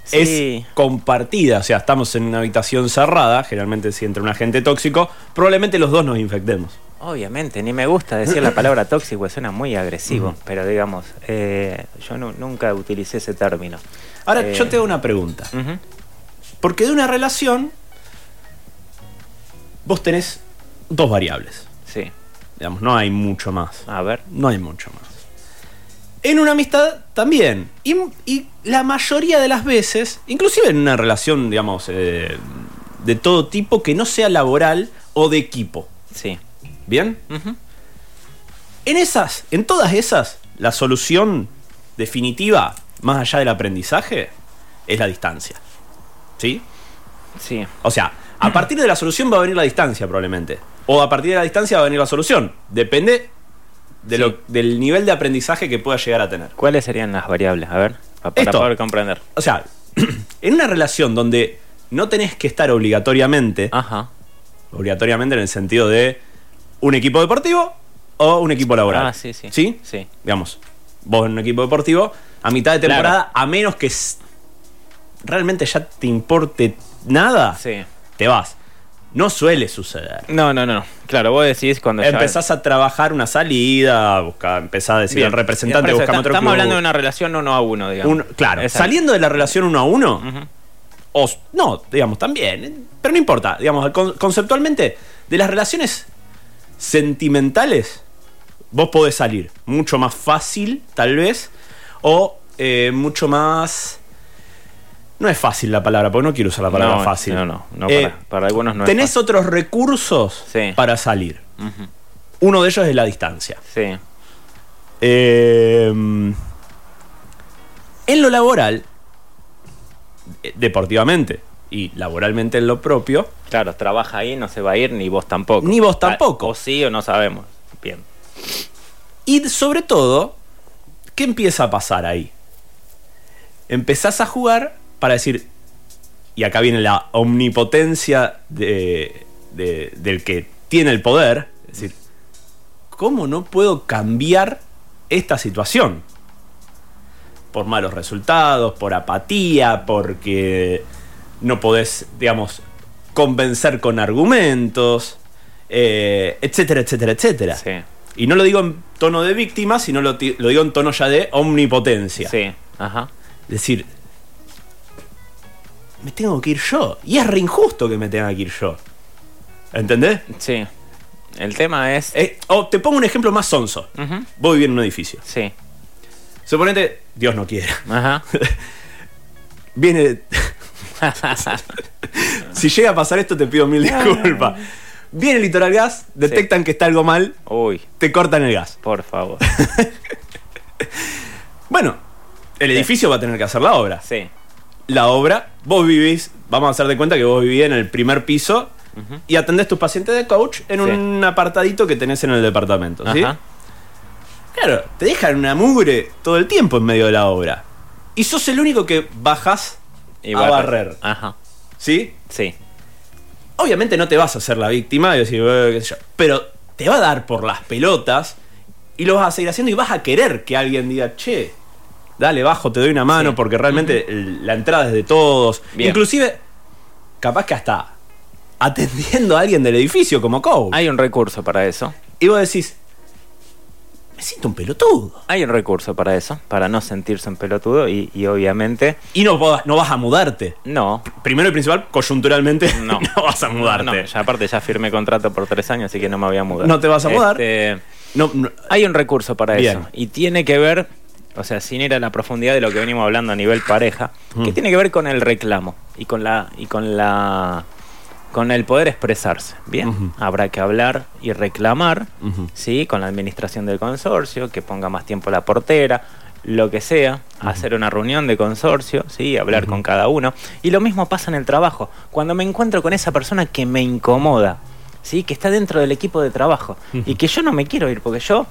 Sí. 0.04 0.64
es 0.64 0.74
compartida. 0.74 1.58
O 1.58 1.62
sea, 1.62 1.76
estamos 1.78 2.14
en 2.16 2.24
una 2.24 2.38
habitación 2.38 2.88
cerrada, 2.88 3.44
generalmente 3.44 3.92
si 3.92 4.04
entra 4.06 4.22
un 4.22 4.28
agente 4.30 4.62
tóxico, 4.62 5.10
probablemente 5.34 5.78
los 5.78 5.90
dos 5.90 6.04
nos 6.04 6.18
infectemos. 6.18 6.72
Obviamente, 7.00 7.62
ni 7.62 7.72
me 7.72 7.86
gusta 7.86 8.16
decir 8.16 8.42
la 8.42 8.52
palabra 8.52 8.84
tóxico, 8.88 9.28
suena 9.28 9.52
muy 9.52 9.76
agresivo, 9.76 10.34
pero 10.44 10.66
digamos, 10.66 11.04
eh, 11.28 11.84
yo 12.08 12.16
nu- 12.18 12.32
nunca 12.38 12.74
utilicé 12.74 13.18
ese 13.18 13.34
término. 13.34 13.78
Ahora, 14.26 14.40
Eh, 14.40 14.54
yo 14.54 14.66
te 14.68 14.76
hago 14.76 14.84
una 14.84 15.00
pregunta. 15.00 15.48
Porque 16.60 16.86
de 16.86 16.90
una 16.92 17.06
relación, 17.06 17.70
vos 19.84 20.02
tenés 20.02 20.40
dos 20.88 21.10
variables. 21.10 21.66
Sí, 21.86 22.10
Digamos, 22.58 22.82
no 22.82 22.96
hay 22.96 23.10
mucho 23.10 23.52
más. 23.52 23.84
a 23.86 24.02
ver. 24.02 24.20
No 24.30 24.48
hay 24.48 24.58
mucho 24.58 24.90
más. 24.90 25.08
En 26.22 26.40
una 26.40 26.52
amistad 26.52 27.04
también. 27.14 27.70
Y, 27.84 27.94
y 28.26 28.48
la 28.64 28.82
mayoría 28.82 29.38
de 29.38 29.46
las 29.48 29.64
veces, 29.64 30.20
inclusive 30.26 30.68
en 30.68 30.78
una 30.78 30.96
relación, 30.96 31.50
digamos, 31.50 31.84
eh, 31.88 32.36
de 33.04 33.14
todo 33.14 33.46
tipo 33.46 33.82
que 33.82 33.94
no 33.94 34.04
sea 34.04 34.28
laboral 34.28 34.90
o 35.14 35.28
de 35.28 35.38
equipo. 35.38 35.88
Sí. 36.12 36.38
¿Bien? 36.86 37.18
En 38.84 38.96
esas, 38.96 39.44
en 39.50 39.64
todas 39.64 39.92
esas, 39.92 40.38
la 40.56 40.72
solución 40.72 41.48
definitiva, 41.96 42.74
más 43.02 43.18
allá 43.18 43.38
del 43.38 43.48
aprendizaje, 43.48 44.30
es 44.86 44.98
la 44.98 45.06
distancia. 45.06 45.56
¿Sí? 46.38 46.60
Sí. 47.38 47.66
O 47.82 47.90
sea, 47.90 48.12
a 48.40 48.52
partir 48.52 48.80
de 48.80 48.86
la 48.86 48.96
solución 48.96 49.32
va 49.32 49.36
a 49.36 49.40
venir 49.40 49.54
la 49.56 49.62
distancia 49.62 50.06
probablemente. 50.06 50.58
O 50.90 51.02
a 51.02 51.08
partir 51.08 51.30
de 51.32 51.36
la 51.36 51.42
distancia 51.42 51.76
va 51.76 51.82
a 51.82 51.84
venir 51.84 51.98
la 52.00 52.06
solución. 52.06 52.52
Depende 52.70 53.28
de 54.02 54.16
Sí. 54.16 54.22
lo- 54.22 54.38
del 54.48 54.80
nivel 54.80 55.04
de 55.04 55.12
aprendizaje 55.12 55.68
que 55.68 55.78
pueda 55.78 55.98
llegar 55.98 56.20
a 56.22 56.28
tener. 56.28 56.48
¿Cuáles 56.56 56.84
serían 56.84 57.12
las 57.12 57.28
variables? 57.28 57.68
A 57.70 57.76
ver, 57.76 57.96
pa- 58.22 58.30
para 58.30 58.42
Esto. 58.50 58.58
poder 58.58 58.76
comprender. 58.76 59.20
O 59.34 59.40
sea, 59.42 59.64
en 60.42 60.54
una 60.54 60.66
relación 60.66 61.14
donde 61.14 61.58
no 61.90 62.08
tenés 62.08 62.34
que 62.36 62.46
estar 62.46 62.70
obligatoriamente, 62.70 63.68
Ajá. 63.72 64.08
obligatoriamente 64.72 65.34
en 65.34 65.42
el 65.42 65.48
sentido 65.48 65.88
de 65.88 66.20
un 66.80 66.94
equipo 66.94 67.20
deportivo 67.20 67.74
o 68.16 68.38
un 68.38 68.50
equipo 68.52 68.74
laboral. 68.76 69.06
Ah, 69.06 69.12
sí, 69.12 69.32
sí. 69.34 69.48
¿Sí? 69.50 69.80
Sí. 69.82 70.06
Digamos, 70.24 70.58
vos 71.04 71.26
en 71.26 71.32
un 71.32 71.38
equipo 71.40 71.62
deportivo, 71.62 72.12
a 72.42 72.50
mitad 72.50 72.72
de 72.72 72.78
temporada, 72.78 73.30
a 73.34 73.46
menos 73.46 73.76
que 73.76 73.90
realmente 75.24 75.66
ya 75.66 75.84
te 75.84 76.06
importe 76.06 76.76
nada, 77.06 77.56
Sí. 77.56 77.84
te 78.16 78.28
vas. 78.28 78.56
No 79.14 79.30
suele 79.30 79.68
suceder. 79.68 80.22
No, 80.28 80.52
no, 80.52 80.66
no. 80.66 80.84
Claro, 81.06 81.32
vos 81.32 81.44
decís 81.46 81.80
cuando 81.80 82.02
ya- 82.02 82.10
Empezás 82.10 82.50
a 82.50 82.60
trabajar 82.62 83.12
una 83.12 83.26
salida, 83.26 84.20
busca, 84.20 84.58
empezás 84.58 84.96
a 84.96 84.98
decir 85.00 85.16
Bien. 85.16 85.26
al 85.28 85.32
representante, 85.32 85.92
buscame 85.94 86.18
otro 86.18 86.30
Estamos 86.32 86.42
club. 86.50 86.52
hablando 86.52 86.74
de 86.74 86.80
una 86.80 86.92
relación 86.92 87.34
uno 87.34 87.54
a 87.54 87.60
uno, 87.62 87.90
digamos. 87.90 88.12
Un- 88.12 88.22
claro, 88.36 88.68
saliendo 88.68 89.12
de 89.14 89.18
la 89.18 89.28
relación 89.30 89.64
uno 89.64 89.78
a 89.78 89.84
uno, 89.84 90.46
o 91.12 91.30
no, 91.54 91.82
digamos, 91.90 92.18
también, 92.18 92.86
pero 93.00 93.12
no 93.12 93.18
importa, 93.18 93.56
digamos, 93.58 93.90
con- 93.90 94.12
conceptualmente, 94.14 94.98
de 95.28 95.38
las 95.38 95.48
relaciones 95.48 96.06
sentimentales, 96.76 98.02
vos 98.70 98.90
podés 98.90 99.14
salir 99.14 99.50
mucho 99.66 99.98
más 99.98 100.14
fácil, 100.14 100.82
tal 100.94 101.16
vez, 101.16 101.50
o 102.02 102.38
eh, 102.58 102.90
mucho 102.92 103.26
más... 103.28 103.97
No 105.18 105.28
es 105.28 105.36
fácil 105.38 105.72
la 105.72 105.82
palabra, 105.82 106.12
porque 106.12 106.28
no 106.28 106.34
quiero 106.34 106.48
usar 106.48 106.62
la 106.64 106.70
palabra 106.70 106.96
No, 106.98 107.04
fácil. 107.04 107.34
no, 107.34 107.44
no, 107.44 107.66
no, 107.74 107.88
Eh, 107.90 108.02
para- 108.04 108.18
para 108.28 108.46
algunos 108.46 108.76
no 108.76 108.84
es 108.84 108.88
Tenés 108.88 109.10
fácil. 109.10 109.22
otros 109.22 109.46
recursos 109.46 110.44
Sí. 110.52 110.72
para 110.76 110.96
salir. 110.96 111.40
Uno 112.40 112.62
de 112.62 112.68
ellos 112.68 112.86
es 112.86 112.94
la 112.94 113.04
distancia. 113.04 113.58
Sí. 113.74 113.96
Eh, 115.00 115.88
en 118.06 118.22
lo 118.22 118.30
laboral, 118.30 118.84
eh, 120.42 120.52
deportivamente 120.56 121.40
y 121.70 121.90
laboralmente 121.96 122.58
en 122.58 122.66
lo 122.66 122.80
propio, 122.80 123.28
Claro, 123.50 123.74
trabaja 123.74 124.18
ahí, 124.18 124.36
no 124.36 124.46
se 124.48 124.60
va 124.60 124.72
a 124.72 124.76
ir, 124.76 124.92
ni 124.92 125.08
vos 125.08 125.26
tampoco. 125.26 125.66
Ni 125.66 125.80
vos 125.80 125.98
tampoco. 125.98 126.48
O 126.48 126.54
sí 126.54 126.84
o 126.84 126.90
no 126.90 127.02
sabemos. 127.02 127.44
Bien. 127.82 128.02
y 129.24 129.46
sobre 129.48 129.82
todo, 129.82 130.36
¿qué 131.14 131.24
empieza 131.24 131.64
a 131.64 131.70
pasar 131.70 132.06
ahí? 132.06 132.30
Empezás 133.68 134.20
a 134.22 134.26
jugar 134.26 134.76
para 134.98 135.14
decir, 135.14 135.46
y 136.34 136.44
acá 136.44 136.60
viene 136.60 136.80
la 136.80 137.06
omnipotencia 137.12 138.40
de- 138.48 139.26
de- 139.52 139.92
del 139.96 140.22
que 140.24 140.46
tiene 140.68 140.90
el 140.90 141.02
poder, 141.02 141.48
es 141.70 141.80
decir, 141.80 141.94
¿cómo 142.90 143.26
no 143.26 143.44
puedo 143.44 143.84
cambiar 143.86 144.60
esta 145.10 145.38
situación? 145.38 146.02
Por 147.52 147.66
malos 147.66 147.94
resultados, 147.94 148.74
por 148.78 148.92
apatía, 148.94 149.84
porque 149.86 150.82
no 151.40 151.60
podés, 151.60 152.06
digamos, 152.18 152.60
convencer 153.14 153.80
con 153.80 153.98
argumentos, 153.98 155.18
eh, 155.68 156.38
etcétera, 156.40 156.80
etcétera, 156.80 157.12
etcétera. 157.12 157.56
Sí. 157.56 157.70
Y 158.16 158.26
no 158.26 158.34
lo 158.34 158.42
digo 158.42 158.60
en 158.60 158.76
tono 158.98 159.22
de 159.22 159.32
víctima, 159.34 159.78
sino 159.78 160.02
lo, 160.02 160.12
lo 160.38 160.48
digo 160.48 160.62
en 160.62 160.72
tono 160.72 160.90
ya 160.92 161.08
de 161.08 161.28
omnipotencia. 161.32 162.28
Sí. 162.28 162.52
Ajá. 162.78 163.08
Es 163.44 163.48
decir, 163.48 163.86
me 166.02 166.10
tengo 166.12 166.40
que 166.40 166.50
ir 166.50 166.60
yo. 166.60 166.98
Y 167.04 167.18
es 167.18 167.26
re 167.26 167.38
injusto 167.38 167.88
que 167.88 167.96
me 167.98 168.08
tenga 168.08 168.28
que 168.34 168.42
ir 168.42 168.52
yo. 168.60 168.76
¿Entendés? 169.72 170.20
Sí. 170.38 170.66
El 171.38 171.54
tema 171.56 171.94
es. 171.94 172.12
Eh, 172.14 172.38
o 172.48 172.66
te 172.68 172.78
pongo 172.78 172.96
un 172.96 173.04
ejemplo 173.04 173.30
más 173.32 173.46
sonso. 173.46 173.88
Ujú. 173.96 174.24
Vos 174.38 174.54
vivís 174.54 174.66
en 174.66 174.72
un 174.72 174.80
edificio. 174.80 175.20
Sí. 175.24 175.52
Suponete, 176.44 177.02
Dios 177.14 177.34
no 177.34 177.46
quiera. 177.46 177.72
Ajá. 177.88 178.24
Viene. 179.74 180.20
si 182.52 182.68
llega 182.68 182.90
a 182.90 182.94
pasar 182.94 183.18
esto, 183.18 183.36
te 183.36 183.46
pido 183.46 183.66
mil 183.66 183.82
disculpas. 183.82 184.58
Viene 185.12 185.36
el 185.36 185.42
litoral 185.42 185.72
gas, 185.72 186.06
detectan 186.14 186.64
que 186.64 186.72
está 186.72 186.84
algo 186.86 187.02
mal, 187.02 187.34
Uy, 187.46 187.80
te 187.96 188.12
cortan 188.12 188.42
el 188.42 188.52
gas. 188.52 188.78
por 188.82 189.02
favor. 189.02 189.38
Bueno, 191.70 191.96
el 192.58 192.70
edificio 192.70 193.10
va 193.10 193.16
a 193.16 193.20
tener 193.20 193.36
que 193.36 193.44
hacer 193.44 193.60
la 193.60 193.74
obra. 193.74 194.00
Sí. 194.00 194.26
La 194.88 195.06
obra, 195.08 195.50
vos 195.64 195.86
vivís, 195.86 196.30
vamos 196.50 196.66
a 196.68 196.70
hacer 196.72 196.86
de 196.88 196.96
cuenta 196.96 197.16
que 197.16 197.24
vos 197.24 197.42
vivís 197.42 197.62
en 197.64 197.72
el 197.72 197.88
primer 197.88 198.24
piso 198.24 198.70
y 199.28 199.36
atendés 199.36 199.68
tus 199.68 199.78
pacientes 199.78 200.14
de 200.16 200.26
coach 200.26 200.62
en 200.68 200.84
Sí. 200.84 200.90
un 200.90 201.22
apartadito 201.24 201.86
que 201.86 201.94
tenés 201.94 202.24
en 202.24 202.30
el 202.30 202.42
departamento, 202.42 203.04
¿sí? 203.12 203.22
Ajá. 203.22 203.36
Claro, 204.54 204.82
te 204.98 205.04
dejan 205.06 205.36
una 205.36 205.54
mugre 205.54 206.10
todo 206.22 206.36
el 206.36 206.48
tiempo 206.48 206.78
en 206.78 206.82
medio 206.84 207.06
de 207.06 207.12
la 207.12 207.26
obra. 207.26 207.62
Y 208.16 208.24
sos 208.24 208.48
el 208.48 208.58
único 208.58 208.84
que 208.86 209.06
bajas 209.22 209.78
Y 210.22 210.34
a 210.34 210.38
barre. 210.40 210.50
barrer, 210.50 210.96
Ajá. 211.00 211.36
¿sí? 211.78 212.12
Sí. 212.28 212.54
Obviamente 213.56 213.96
no 213.96 214.08
te 214.08 214.16
vas 214.16 214.34
a 214.34 214.38
hacer 214.38 214.58
la 214.58 214.68
víctima 214.68 215.14
y 215.14 215.20
decir, 215.20 215.42
"Eh, 215.46 215.70
qué 215.74 215.80
sé 215.80 215.90
yo", 215.90 215.96
pero 216.16 216.42
te 216.74 216.88
va 216.88 216.96
a 216.96 217.00
dar 217.00 217.24
por 217.26 217.44
las 217.44 217.60
pelotas 217.60 218.34
y 218.96 219.04
lo 219.04 219.14
vas 219.14 219.28
a 219.28 219.30
seguir 219.30 219.50
haciendo 219.50 219.70
y 219.70 219.74
vas 219.74 219.92
a 219.92 220.02
querer 220.02 220.44
que 220.44 220.56
alguien 220.56 220.88
diga, 220.88 221.14
che, 221.14 221.52
dale, 222.18 222.42
bajo, 222.42 222.70
te 222.72 222.80
doy 222.80 222.90
una 222.90 223.04
mano, 223.04 223.30
Sí. 223.30 223.36
porque 223.36 223.56
realmente 223.58 224.06
la 224.08 224.54
entrada 224.54 224.86
es 224.86 224.92
de 224.92 225.02
todos. 225.04 225.62
Bien. 225.74 225.90
Inclusive, 225.90 226.36
capaz 227.20 227.46
que 227.46 227.54
hasta 227.54 227.92
atendiendo 228.58 229.36
a 229.36 229.40
alguien 229.40 229.62
del 229.62 229.76
edificio 229.76 230.20
como 230.20 230.42
coach. 230.42 230.70
Hay 230.74 230.88
un 230.88 230.98
recurso 230.98 231.42
para 231.44 231.66
eso. 231.66 231.94
Y 232.20 232.26
vos 232.28 232.40
decís, 232.40 232.76
me 234.16 234.22
siento 234.24 234.48
un 234.48 234.54
pelotudo. 234.54 235.12
Hay 235.28 235.44
un 235.44 235.50
recurso 235.50 235.94
para 235.94 236.16
eso, 236.16 236.40
para 236.48 236.68
no 236.68 236.80
sentirse 236.80 237.28
un 237.28 237.36
pelotudo 237.36 237.88
y, 237.88 238.10
y 238.14 238.26
obviamente 238.26 238.96
Y 239.14 239.22
no, 239.22 239.38
vas- 239.38 239.64
no 239.64 239.76
vas 239.76 239.92
a 239.92 239.96
mudarte. 239.96 240.56
no. 240.64 241.04
Primero 241.22 241.50
y 241.50 241.52
principal, 241.52 241.86
coyunturalmente, 241.92 242.68
No. 242.82 242.98
no, 243.00 243.22
vas 243.22 243.40
a 243.44 243.48
mudarte. 243.48 243.84
No, 243.84 243.94
ya 243.94 244.18
aparte 244.18 244.48
ya 244.48 244.60
firmé 244.60 244.90
contrato 244.90 245.32
por 245.32 245.46
tres 245.46 245.70
años, 245.70 245.86
así 245.86 246.00
que 246.00 246.08
no 246.08 246.18
me 246.18 246.26
voy 246.26 246.36
a 246.36 246.42
mudar. 246.42 246.66
No 246.66 246.80
te 246.80 246.88
vas 246.88 247.04
a 247.04 247.10
mudar. 247.10 247.40
Este, 247.40 247.80
No, 248.16 248.28
no- 248.34 248.50
hay 248.70 248.84
un 248.84 248.94
recurso 248.94 249.36
para 249.36 249.54
Bien. 249.54 249.78
eso. 249.78 249.88
Y 249.92 250.08
tiene 250.08 250.44
que 250.44 250.58
ver, 250.58 250.88
o 251.38 251.44
sea, 251.44 251.60
sin 251.60 251.80
ir 251.80 251.94
a 251.94 252.00
la 252.00 252.10
profundidad 252.10 252.54
de 252.54 252.60
lo 252.60 252.70
que 252.70 252.80
venimos 252.80 253.04
hablando 253.04 253.32
a 253.32 253.36
nivel 253.36 253.62
pareja, 253.62 254.10
que 254.44 254.52
tiene 254.52 254.70
que 254.70 254.76
ver 254.76 254.90
con 254.90 255.06
el 255.06 255.20
reclamo 255.20 255.74
y 255.96 256.04
con 256.04 256.24
la 256.24 256.50
y 256.56 256.66
con 256.66 256.96
la 256.96 257.64
con 258.32 258.50
el 258.50 258.64
poder 258.64 258.88
expresarse. 258.88 259.54
Bien, 259.66 260.12
habrá 260.18 260.50
que 260.50 260.60
hablar 260.60 261.06
y 261.22 261.32
reclamar, 261.32 262.06
¿sí? 262.52 262.86
Con 262.86 263.00
la 263.00 263.06
administración 263.06 263.66
del 263.66 263.78
consorcio, 263.78 264.50
que 264.50 264.60
ponga 264.60 264.88
más 264.88 265.06
tiempo 265.06 265.30
la 265.30 265.44
portera, 265.44 266.02
lo 266.44 266.70
que 266.70 266.80
sea, 266.80 267.20
hacer 267.40 267.74
una 267.74 267.90
reunión 267.90 268.26
de 268.26 268.36
consorcio, 268.36 269.04
¿sí? 269.08 269.36
hablar 269.36 269.66
con 269.66 269.82
cada 269.82 270.08
uno. 270.08 270.34
Y 270.62 270.70
lo 270.70 270.80
mismo 270.80 271.06
pasa 271.06 271.30
en 271.30 271.34
el 271.34 271.44
trabajo. 271.44 271.90
Cuando 272.10 272.34
me 272.34 272.44
encuentro 272.44 272.82
con 272.82 272.92
esa 272.92 273.12
persona 273.12 273.46
que 273.46 273.66
me 273.66 273.82
incomoda, 273.82 274.58
¿sí? 275.02 275.24
que 275.24 275.34
está 275.34 275.50
dentro 275.50 275.80
del 275.80 275.92
equipo 275.92 276.20
de 276.20 276.30
trabajo 276.30 276.76
y 276.92 277.16
que 277.16 277.26
yo 277.26 277.42
no 277.42 277.52
me 277.52 277.66
quiero 277.66 277.90
ir 277.90 278.00
porque 278.00 278.20
yo 278.20 278.46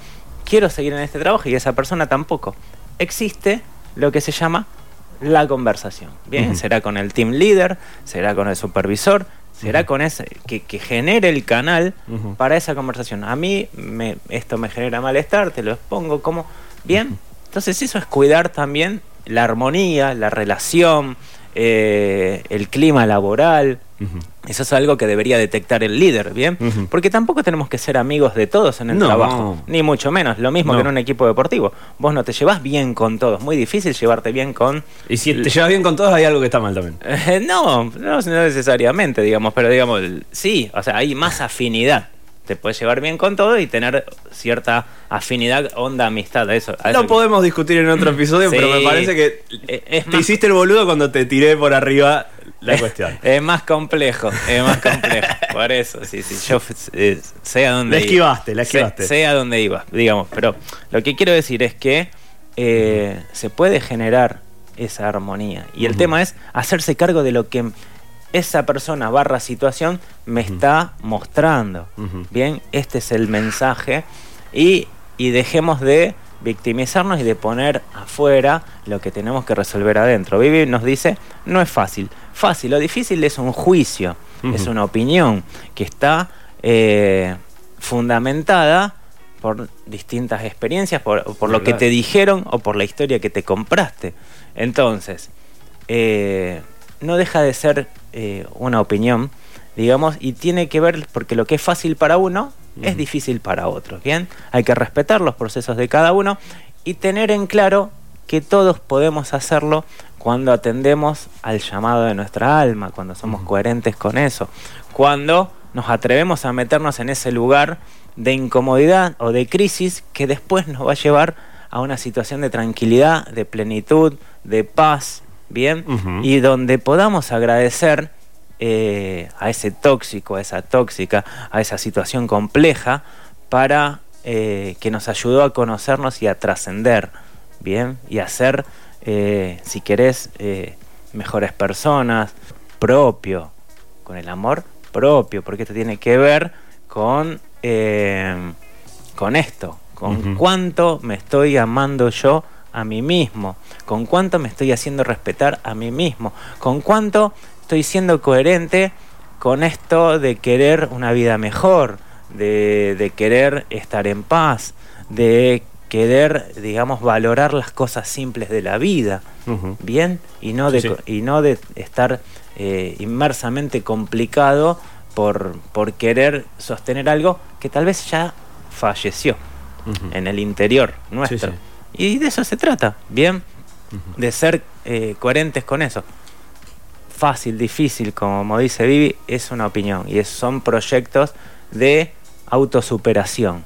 quiero 0.46 0.70
seguir 0.70 0.94
en 0.94 1.00
este 1.00 1.20
trabajo 1.20 1.50
y 1.50 1.56
esa 1.56 1.74
persona 1.74 2.08
tampoco. 2.08 2.56
Existe 3.00 3.62
lo 3.96 4.12
que 4.12 4.22
se 4.22 4.32
llama 4.32 4.68
la 5.22 5.48
conversación. 5.48 6.12
Bien, 6.28 6.56
será 6.56 6.82
con 6.82 6.98
el 6.98 7.14
team 7.14 7.32
leader, 7.32 7.78
será 8.06 8.36
con 8.36 8.48
el 8.48 8.56
supervisor, 8.56 9.26
será 9.60 9.86
con 9.86 10.02
ese 10.02 10.26
que, 10.46 10.80
genere 10.80 11.30
el 11.30 11.44
canal 11.44 11.94
para 12.38 12.58
esa 12.58 12.76
conversación. 12.76 13.24
A 13.24 13.36
mí 13.36 13.68
me, 13.74 14.18
esto 14.30 14.58
me 14.58 14.70
genera 14.70 15.02
malestar, 15.02 15.52
te 15.52 15.64
lo 15.64 15.74
expongo 15.74 16.22
como 16.22 16.46
bien. 16.84 17.18
Entonces 17.48 17.82
eso 17.82 17.98
es 17.98 18.06
cuidar 18.06 18.50
también 18.50 19.02
la 19.26 19.44
armonía, 19.44 20.14
la 20.14 20.30
relación, 20.30 21.18
eh, 21.56 22.44
el 22.50 22.70
clima 22.70 23.06
laboral. 23.06 23.80
Eso 24.48 24.64
es 24.64 24.74
algo 24.74 24.98
que 24.98 25.08
debería 25.08 25.38
detectar 25.38 25.84
el 25.84 26.00
líder, 26.00 26.34
¿bien? 26.34 26.58
Porque 26.90 27.10
tampoco 27.10 27.44
tenemos 27.44 27.70
que 27.70 27.78
ser 27.78 27.98
amigos 27.98 28.36
de 28.36 28.48
todos 28.48 28.82
en 28.82 28.92
el 28.92 29.00
trabajo, 29.00 29.58
ni 29.68 29.84
mucho 29.84 30.12
menos. 30.12 30.40
Lo 30.40 30.52
mismo 30.52 30.74
que 30.74 30.82
en 30.82 30.88
un 30.88 30.98
equipo 30.98 31.26
deportivo. 31.26 31.74
Vos 31.98 32.14
no 32.14 32.24
te 32.24 32.34
llevas 32.34 32.62
bien 32.62 32.94
con 32.94 33.20
todos. 33.20 33.42
Muy 33.42 33.58
difícil 33.58 33.94
llevarte 33.94 34.32
bien 34.32 34.54
con. 34.54 34.84
Y 35.10 35.18
si 35.18 35.34
te 35.34 35.50
llevas 35.50 35.70
bien 35.70 35.84
con 35.84 35.96
todos, 35.96 36.14
hay 36.14 36.26
algo 36.26 36.40
que 36.40 36.46
está 36.46 36.60
mal 36.60 36.74
también. 36.74 36.98
no, 37.48 37.86
no 37.86 38.18
necesariamente, 38.22 39.22
digamos, 39.22 39.54
pero 39.54 39.70
digamos, 39.70 40.02
sí, 40.32 40.70
o 40.74 40.84
sea, 40.84 40.98
hay 40.98 41.16
más 41.16 41.42
afinidad 41.42 42.10
te 42.48 42.56
puedes 42.56 42.80
llevar 42.80 43.02
bien 43.02 43.18
con 43.18 43.36
todo 43.36 43.60
y 43.60 43.68
tener 43.68 44.06
cierta 44.32 44.88
afinidad, 45.10 45.72
onda, 45.76 46.08
amistad. 46.08 46.50
Eso, 46.50 46.76
no 46.92 47.06
podemos 47.06 47.44
discutir 47.44 47.78
en 47.78 47.90
otro 47.90 48.12
episodio, 48.12 48.50
pero 48.50 48.70
me 48.70 48.82
parece 48.82 49.16
que 49.16 49.44
eh, 49.68 50.04
te 50.10 50.18
hiciste 50.18 50.48
el 50.48 50.54
boludo 50.54 50.86
cuando 50.86 51.12
te 51.12 51.26
tiré 51.26 51.56
por 51.56 51.74
arriba 51.74 52.28
la 52.62 52.78
cuestión. 52.78 53.20
Es 53.24 53.42
más 53.42 53.64
complejo, 53.64 54.32
es 54.50 54.64
más 54.64 54.78
complejo. 54.78 55.28
por 55.52 55.72
eso, 55.72 56.04
sí, 56.06 56.24
sí. 56.24 56.36
Yo 56.48 56.62
eh, 56.94 57.20
sé 57.44 57.68
a 57.68 57.72
dónde 57.74 57.98
La 57.98 58.04
esquivaste, 58.04 58.56
la 58.56 58.62
esquivaste. 58.64 59.04
Sé, 59.04 59.26
a 59.28 59.34
dónde 59.34 59.62
iba, 59.62 59.86
digamos. 59.92 60.28
Pero 60.34 60.56
lo 60.92 61.04
que 61.04 61.16
quiero 61.16 61.34
decir 61.34 61.62
es 61.62 61.74
que 61.74 62.10
eh, 62.56 63.22
se 63.34 63.50
puede 63.50 63.82
generar 63.82 64.40
esa 64.78 65.10
armonía. 65.10 65.68
Y 65.76 65.86
el 65.86 65.98
tema 65.98 66.22
es 66.22 66.36
hacerse 66.54 66.96
cargo 66.96 67.24
de 67.24 67.32
lo 67.32 67.50
que 67.50 67.66
esa 68.34 68.66
persona 68.66 69.10
barra 69.10 69.40
situación 69.40 70.00
me 70.26 70.42
está 70.42 70.94
mostrando. 71.02 71.88
Bien, 72.30 72.62
este 72.72 72.98
es 73.00 73.12
el 73.12 73.28
mensaje 73.28 74.04
y, 74.54 74.88
dejemos 75.18 75.80
de 75.82 76.16
victimizarnos 76.42 77.20
y 77.20 77.24
de 77.24 77.36
poner 77.36 77.82
afuera 77.96 78.64
lo 78.86 79.02
que 79.02 79.12
tenemos 79.12 79.46
que 79.46 79.56
resolver 79.56 79.98
adentro. 79.98 80.38
Vivi 80.40 80.66
nos 80.66 80.84
dice, 80.84 81.18
no 81.46 81.62
es 81.62 81.70
fácil. 81.70 82.10
Fácil, 82.34 82.72
lo 82.72 82.80
difícil 82.80 83.24
es 83.24 83.38
un 83.40 83.52
juicio, 83.52 84.16
es 84.54 84.68
una 84.68 84.84
opinión 84.84 85.44
que 85.74 85.84
está 85.84 86.30
eh, 86.62 87.36
fundamentada 87.80 88.96
por 89.42 89.68
distintas 89.86 90.44
experiencias, 90.44 91.02
por, 91.02 91.50
lo 91.50 91.64
que 91.64 91.74
te 91.74 91.90
dijeron 91.90 92.44
o 92.52 92.60
por 92.60 92.76
la 92.76 92.84
historia 92.84 93.20
que 93.20 93.30
te 93.30 93.44
compraste. 93.44 94.14
Entonces, 94.56 95.30
eh, 95.88 96.62
no 97.02 97.18
deja 97.18 97.42
de 97.42 97.54
ser 97.54 97.88
eh, 98.20 98.48
una 98.56 98.82
opinión, 98.82 99.30
digamos, 99.76 100.18
y 100.20 100.34
tiene 100.34 100.70
que 100.70 100.80
ver 100.80 101.08
porque 101.12 101.36
lo 101.36 101.46
que 101.46 101.54
es 101.54 101.62
fácil 101.62 101.96
para 101.96 102.18
uno 102.18 102.52
es 102.82 102.98
difícil 102.98 103.42
para 103.42 103.68
otro, 103.68 104.00
¿bien? 104.04 104.28
Hay 104.52 104.64
que 104.64 104.74
respetar 104.74 105.22
los 105.22 105.36
procesos 105.36 105.78
de 105.78 105.88
cada 105.88 106.14
uno 106.14 106.40
y 106.84 106.96
tener 106.96 107.30
en 107.30 107.46
claro 107.46 107.92
que 108.26 108.42
todos 108.42 108.80
podemos 108.80 109.36
hacerlo 109.36 109.86
cuando 110.18 110.52
atendemos 110.52 111.28
al 111.44 111.60
llamado 111.60 112.06
de 112.06 112.16
nuestra 112.16 112.60
alma, 112.60 112.90
cuando 112.90 113.14
somos 113.14 113.44
coherentes 113.44 113.96
con 113.96 114.18
eso, 114.18 114.50
cuando 114.94 115.52
nos 115.76 115.88
atrevemos 115.88 116.44
a 116.46 116.54
meternos 116.54 117.00
en 117.00 117.10
ese 117.10 117.32
lugar 117.32 117.78
de 118.16 118.34
incomodidad 118.34 119.14
o 119.20 119.32
de 119.32 119.48
crisis 119.48 120.04
que 120.14 120.26
después 120.26 120.68
nos 120.68 120.88
va 120.88 120.94
a 120.94 120.96
llevar 120.96 121.36
a 121.70 121.82
una 121.82 121.98
situación 121.98 122.42
de 122.42 122.50
tranquilidad, 122.50 123.28
de 123.28 123.46
plenitud, 123.46 124.16
de 124.44 124.64
paz, 124.64 125.22
¿bien? 125.50 125.86
Y 126.24 126.40
donde 126.40 126.78
podamos 126.78 127.32
agradecer 127.32 128.12
eh, 128.60 129.30
a 129.40 129.52
ese 129.52 129.70
tóxico, 129.70 130.36
a 130.36 130.42
esa 130.42 130.64
tóxica, 130.64 131.24
a 131.52 131.62
esa 131.62 131.78
situación 131.78 132.28
compleja, 132.28 133.04
para 133.50 134.00
eh, 134.24 134.76
que 134.80 134.90
nos 134.90 135.08
ayudó 135.08 135.44
a 135.44 135.54
conocernos 135.54 136.22
y 136.22 136.28
a 136.28 136.40
trascender, 136.40 137.10
¿bien? 137.60 138.00
Y 138.10 138.20
a 138.20 138.28
ser, 138.28 138.66
eh, 139.02 139.62
si 139.64 139.82
querés, 139.82 140.32
mejores 141.14 141.54
personas, 141.54 142.34
propio, 142.80 143.52
con 144.04 144.18
el 144.18 144.28
amor 144.28 144.64
propio, 144.92 145.44
porque 145.44 145.64
esto 145.64 145.74
tiene 145.74 145.98
que 145.98 146.18
ver 146.18 146.52
con, 146.88 147.40
con 149.16 149.36
esto, 149.36 149.80
con 149.94 150.36
cuánto 150.36 151.00
me 151.04 151.14
estoy 151.14 151.58
amando 151.58 152.10
yo 152.10 152.44
a 152.74 152.84
mí 152.84 153.02
mismo, 153.02 153.56
con 153.86 154.06
cuánto 154.06 154.40
me 154.40 154.48
estoy 154.48 154.72
haciendo 154.72 155.04
respetar 155.04 155.60
a 155.64 155.74
mí 155.74 155.92
mismo, 155.92 156.34
con 156.60 156.82
cuánto 156.82 157.34
estoy 157.62 157.84
siendo 157.84 158.22
coherente 158.22 158.92
con 159.40 159.64
esto 159.64 160.20
de 160.20 160.36
querer 160.38 160.90
una 160.92 161.12
vida 161.12 161.38
mejor, 161.38 162.00
de, 162.30 163.12
querer 163.16 163.66
estar 163.70 164.08
en 164.08 164.24
paz, 164.24 164.74
de 165.10 165.64
querer, 165.90 166.54
digamos, 166.62 167.02
valorar 167.02 167.54
las 167.54 167.72
cosas 167.72 168.08
simples 168.08 168.50
de 168.50 168.62
la 168.62 168.78
vida, 168.78 169.22
¿bien? 169.82 170.20
Y 170.42 170.54
no 170.54 170.72
de, 170.72 170.98
Y 171.06 171.22
no 171.22 171.42
de 171.42 171.60
estar 171.76 172.20
eh, 172.58 172.96
inmersamente 173.00 173.84
complicado 173.84 174.80
por, 175.14 175.58
por 175.72 175.94
querer 175.94 176.46
sostener 176.58 177.10
algo 177.10 177.40
que 177.60 177.70
tal 177.70 177.86
vez 177.86 178.10
ya 178.10 178.34
falleció 178.70 179.36
en 180.12 180.28
el 180.28 180.40
interior 180.40 180.94
nuestro. 181.12 181.54
Y 181.98 182.20
de 182.20 182.28
eso 182.28 182.44
se 182.44 182.58
trata, 182.58 182.96
¿bien? 183.10 183.42
De 184.18 184.32
ser 184.32 184.62
eh, 184.86 185.16
coherentes 185.20 185.64
con 185.64 185.82
eso. 185.82 186.04
Fácil, 187.16 187.58
difícil, 187.58 188.14
como 188.14 188.60
dice 188.60 188.86
Vivi, 188.86 189.16
es 189.28 189.50
una 189.52 189.66
opinión 189.66 190.06
y 190.08 190.24
son 190.24 190.62
proyectos 190.62 191.34
de 191.72 192.12
autosuperación. 192.48 193.66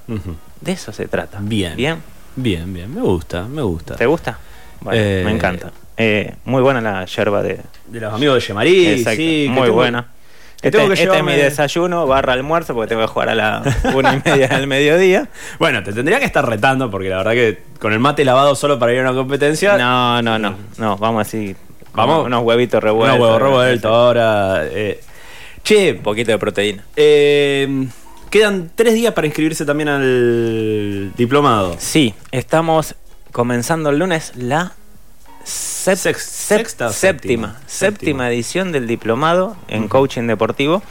De 0.62 0.72
eso 0.72 0.94
se 0.94 1.08
trata. 1.08 1.40
Bien. 1.42 1.76
Bien. 1.76 2.02
Bien, 2.36 2.74
bien. 2.74 2.94
Me 2.94 3.02
gusta, 3.02 3.44
me 3.44 3.62
gusta. 3.62 3.96
¿Te 3.96 4.06
gusta? 4.06 4.40
Bueno, 4.80 5.02
me 5.02 5.32
eh, 5.32 5.36
encanta. 5.36 5.72
Eh, 5.98 6.36
muy 6.46 6.62
buena 6.62 6.80
la 6.80 7.06
yerba 7.06 7.44
de... 7.44 7.60
De 7.88 8.00
los 8.00 8.14
amigos 8.14 8.36
de 8.36 8.48
Yemarí, 8.48 9.04
sí. 9.04 9.48
Muy 9.50 9.70
buena. 9.70 10.08
Este, 10.62 10.84
este, 10.94 11.18
es 11.18 11.24
mi 11.24 11.34
desayuno 11.34 12.06
barra 12.06 12.34
almuerzo 12.34 12.76
porque 12.76 12.90
tengo 12.90 13.02
que 13.02 13.08
jugar 13.08 13.30
a 13.30 13.36
la 13.36 13.64
una 13.96 14.14
y 14.14 14.22
media 14.24 14.48
del 14.48 14.68
mediodía. 14.68 15.28
Bueno, 15.58 15.82
te 15.82 15.92
tendría 15.92 16.20
que 16.20 16.26
estar 16.26 16.48
retando 16.48 16.92
porque 16.92 17.10
la 17.10 17.18
verdad 17.18 17.32
que 17.32 17.64
con 17.80 17.94
el 17.94 18.00
mate 18.00 18.24
lavado 18.24 18.54
solo 18.54 18.78
para 18.78 18.94
ir 18.94 19.00
a 19.00 19.02
una 19.10 19.14
competencia. 19.14 19.76
No, 19.78 20.22
no, 20.22 20.38
no. 20.38 20.56
No, 20.78 20.98
vamos 20.98 21.28
así. 21.28 21.56
Vamos. 21.94 22.28
Unos 22.28 22.44
huevitos 22.44 22.82
revueltos. 22.82 23.18
Unos 23.18 23.28
huevos 23.28 23.42
revueltos 23.42 23.92
ahora. 23.92 24.66
Eh. 24.68 25.00
Che. 25.64 25.94
Un 25.94 26.04
poquito 26.04 26.32
de 26.32 26.38
proteína. 26.38 26.84
Eh, 26.96 27.88
quedan 28.30 28.70
tres 28.76 28.94
días 28.94 29.14
para 29.14 29.26
inscribirse 29.26 29.66
también 29.66 29.90
al 29.90 31.12
diplomado. 31.18 31.76
Sí, 31.80 32.14
estamos 32.32 32.96
comenzando 33.32 33.90
el 33.90 33.98
lunes 33.98 34.34
la 34.36 34.74
sexta, 35.44 36.92
séptima, 36.92 37.60
séptima, 37.68 38.30
edición 38.30 38.72
del 38.72 38.88
diplomado 38.88 39.56
en 39.68 39.88
coaching 39.88 40.28
deportivo. 40.28 40.82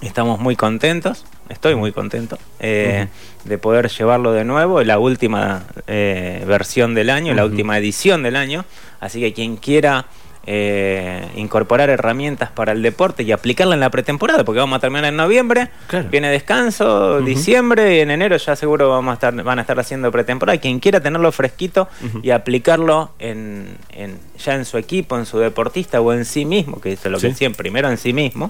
Estamos 0.00 0.40
muy 0.40 0.56
contentos, 0.56 1.24
estoy 1.48 1.74
muy 1.74 1.92
contento 1.92 2.38
eh, 2.60 3.08
de 3.44 3.58
poder 3.58 3.88
llevarlo 3.88 4.32
de 4.32 4.44
nuevo, 4.44 4.82
la 4.82 4.98
última 4.98 5.64
eh, 5.86 6.44
versión 6.46 6.94
del 6.94 7.10
año, 7.10 7.34
la 7.34 7.44
última 7.44 7.78
edición 7.78 8.22
del 8.22 8.36
año. 8.36 8.64
Así 9.00 9.20
que 9.20 9.32
quien 9.32 9.56
quiera 9.56 10.06
eh, 10.46 11.26
incorporar 11.34 11.90
herramientas 11.90 12.50
para 12.50 12.72
el 12.72 12.80
deporte 12.80 13.24
y 13.24 13.32
aplicarla 13.32 13.74
en 13.74 13.80
la 13.80 13.90
pretemporada, 13.90 14.44
porque 14.44 14.60
vamos 14.60 14.76
a 14.76 14.80
terminar 14.80 15.06
en 15.06 15.16
noviembre, 15.16 15.70
viene 16.10 16.30
descanso, 16.30 17.20
diciembre 17.20 17.96
y 17.96 18.00
en 18.00 18.12
enero 18.12 18.36
ya 18.36 18.54
seguro 18.54 18.88
vamos 18.88 19.10
a 19.10 19.14
estar, 19.14 19.34
van 19.42 19.58
a 19.58 19.62
estar 19.62 19.78
haciendo 19.80 20.12
pretemporada. 20.12 20.58
Quien 20.58 20.78
quiera 20.78 21.00
tenerlo 21.00 21.32
fresquito 21.32 21.88
y 22.22 22.30
aplicarlo 22.30 23.10
en, 23.18 23.76
ya 24.38 24.54
en 24.54 24.64
su 24.64 24.78
equipo, 24.78 25.18
en 25.18 25.26
su 25.26 25.38
deportista 25.38 26.00
o 26.00 26.12
en 26.12 26.24
sí 26.24 26.44
mismo, 26.44 26.80
que 26.80 26.92
es 26.92 27.04
lo 27.04 27.18
que 27.18 27.28
decían 27.28 27.54
primero 27.54 27.90
en 27.90 27.98
sí 27.98 28.12
mismo, 28.12 28.48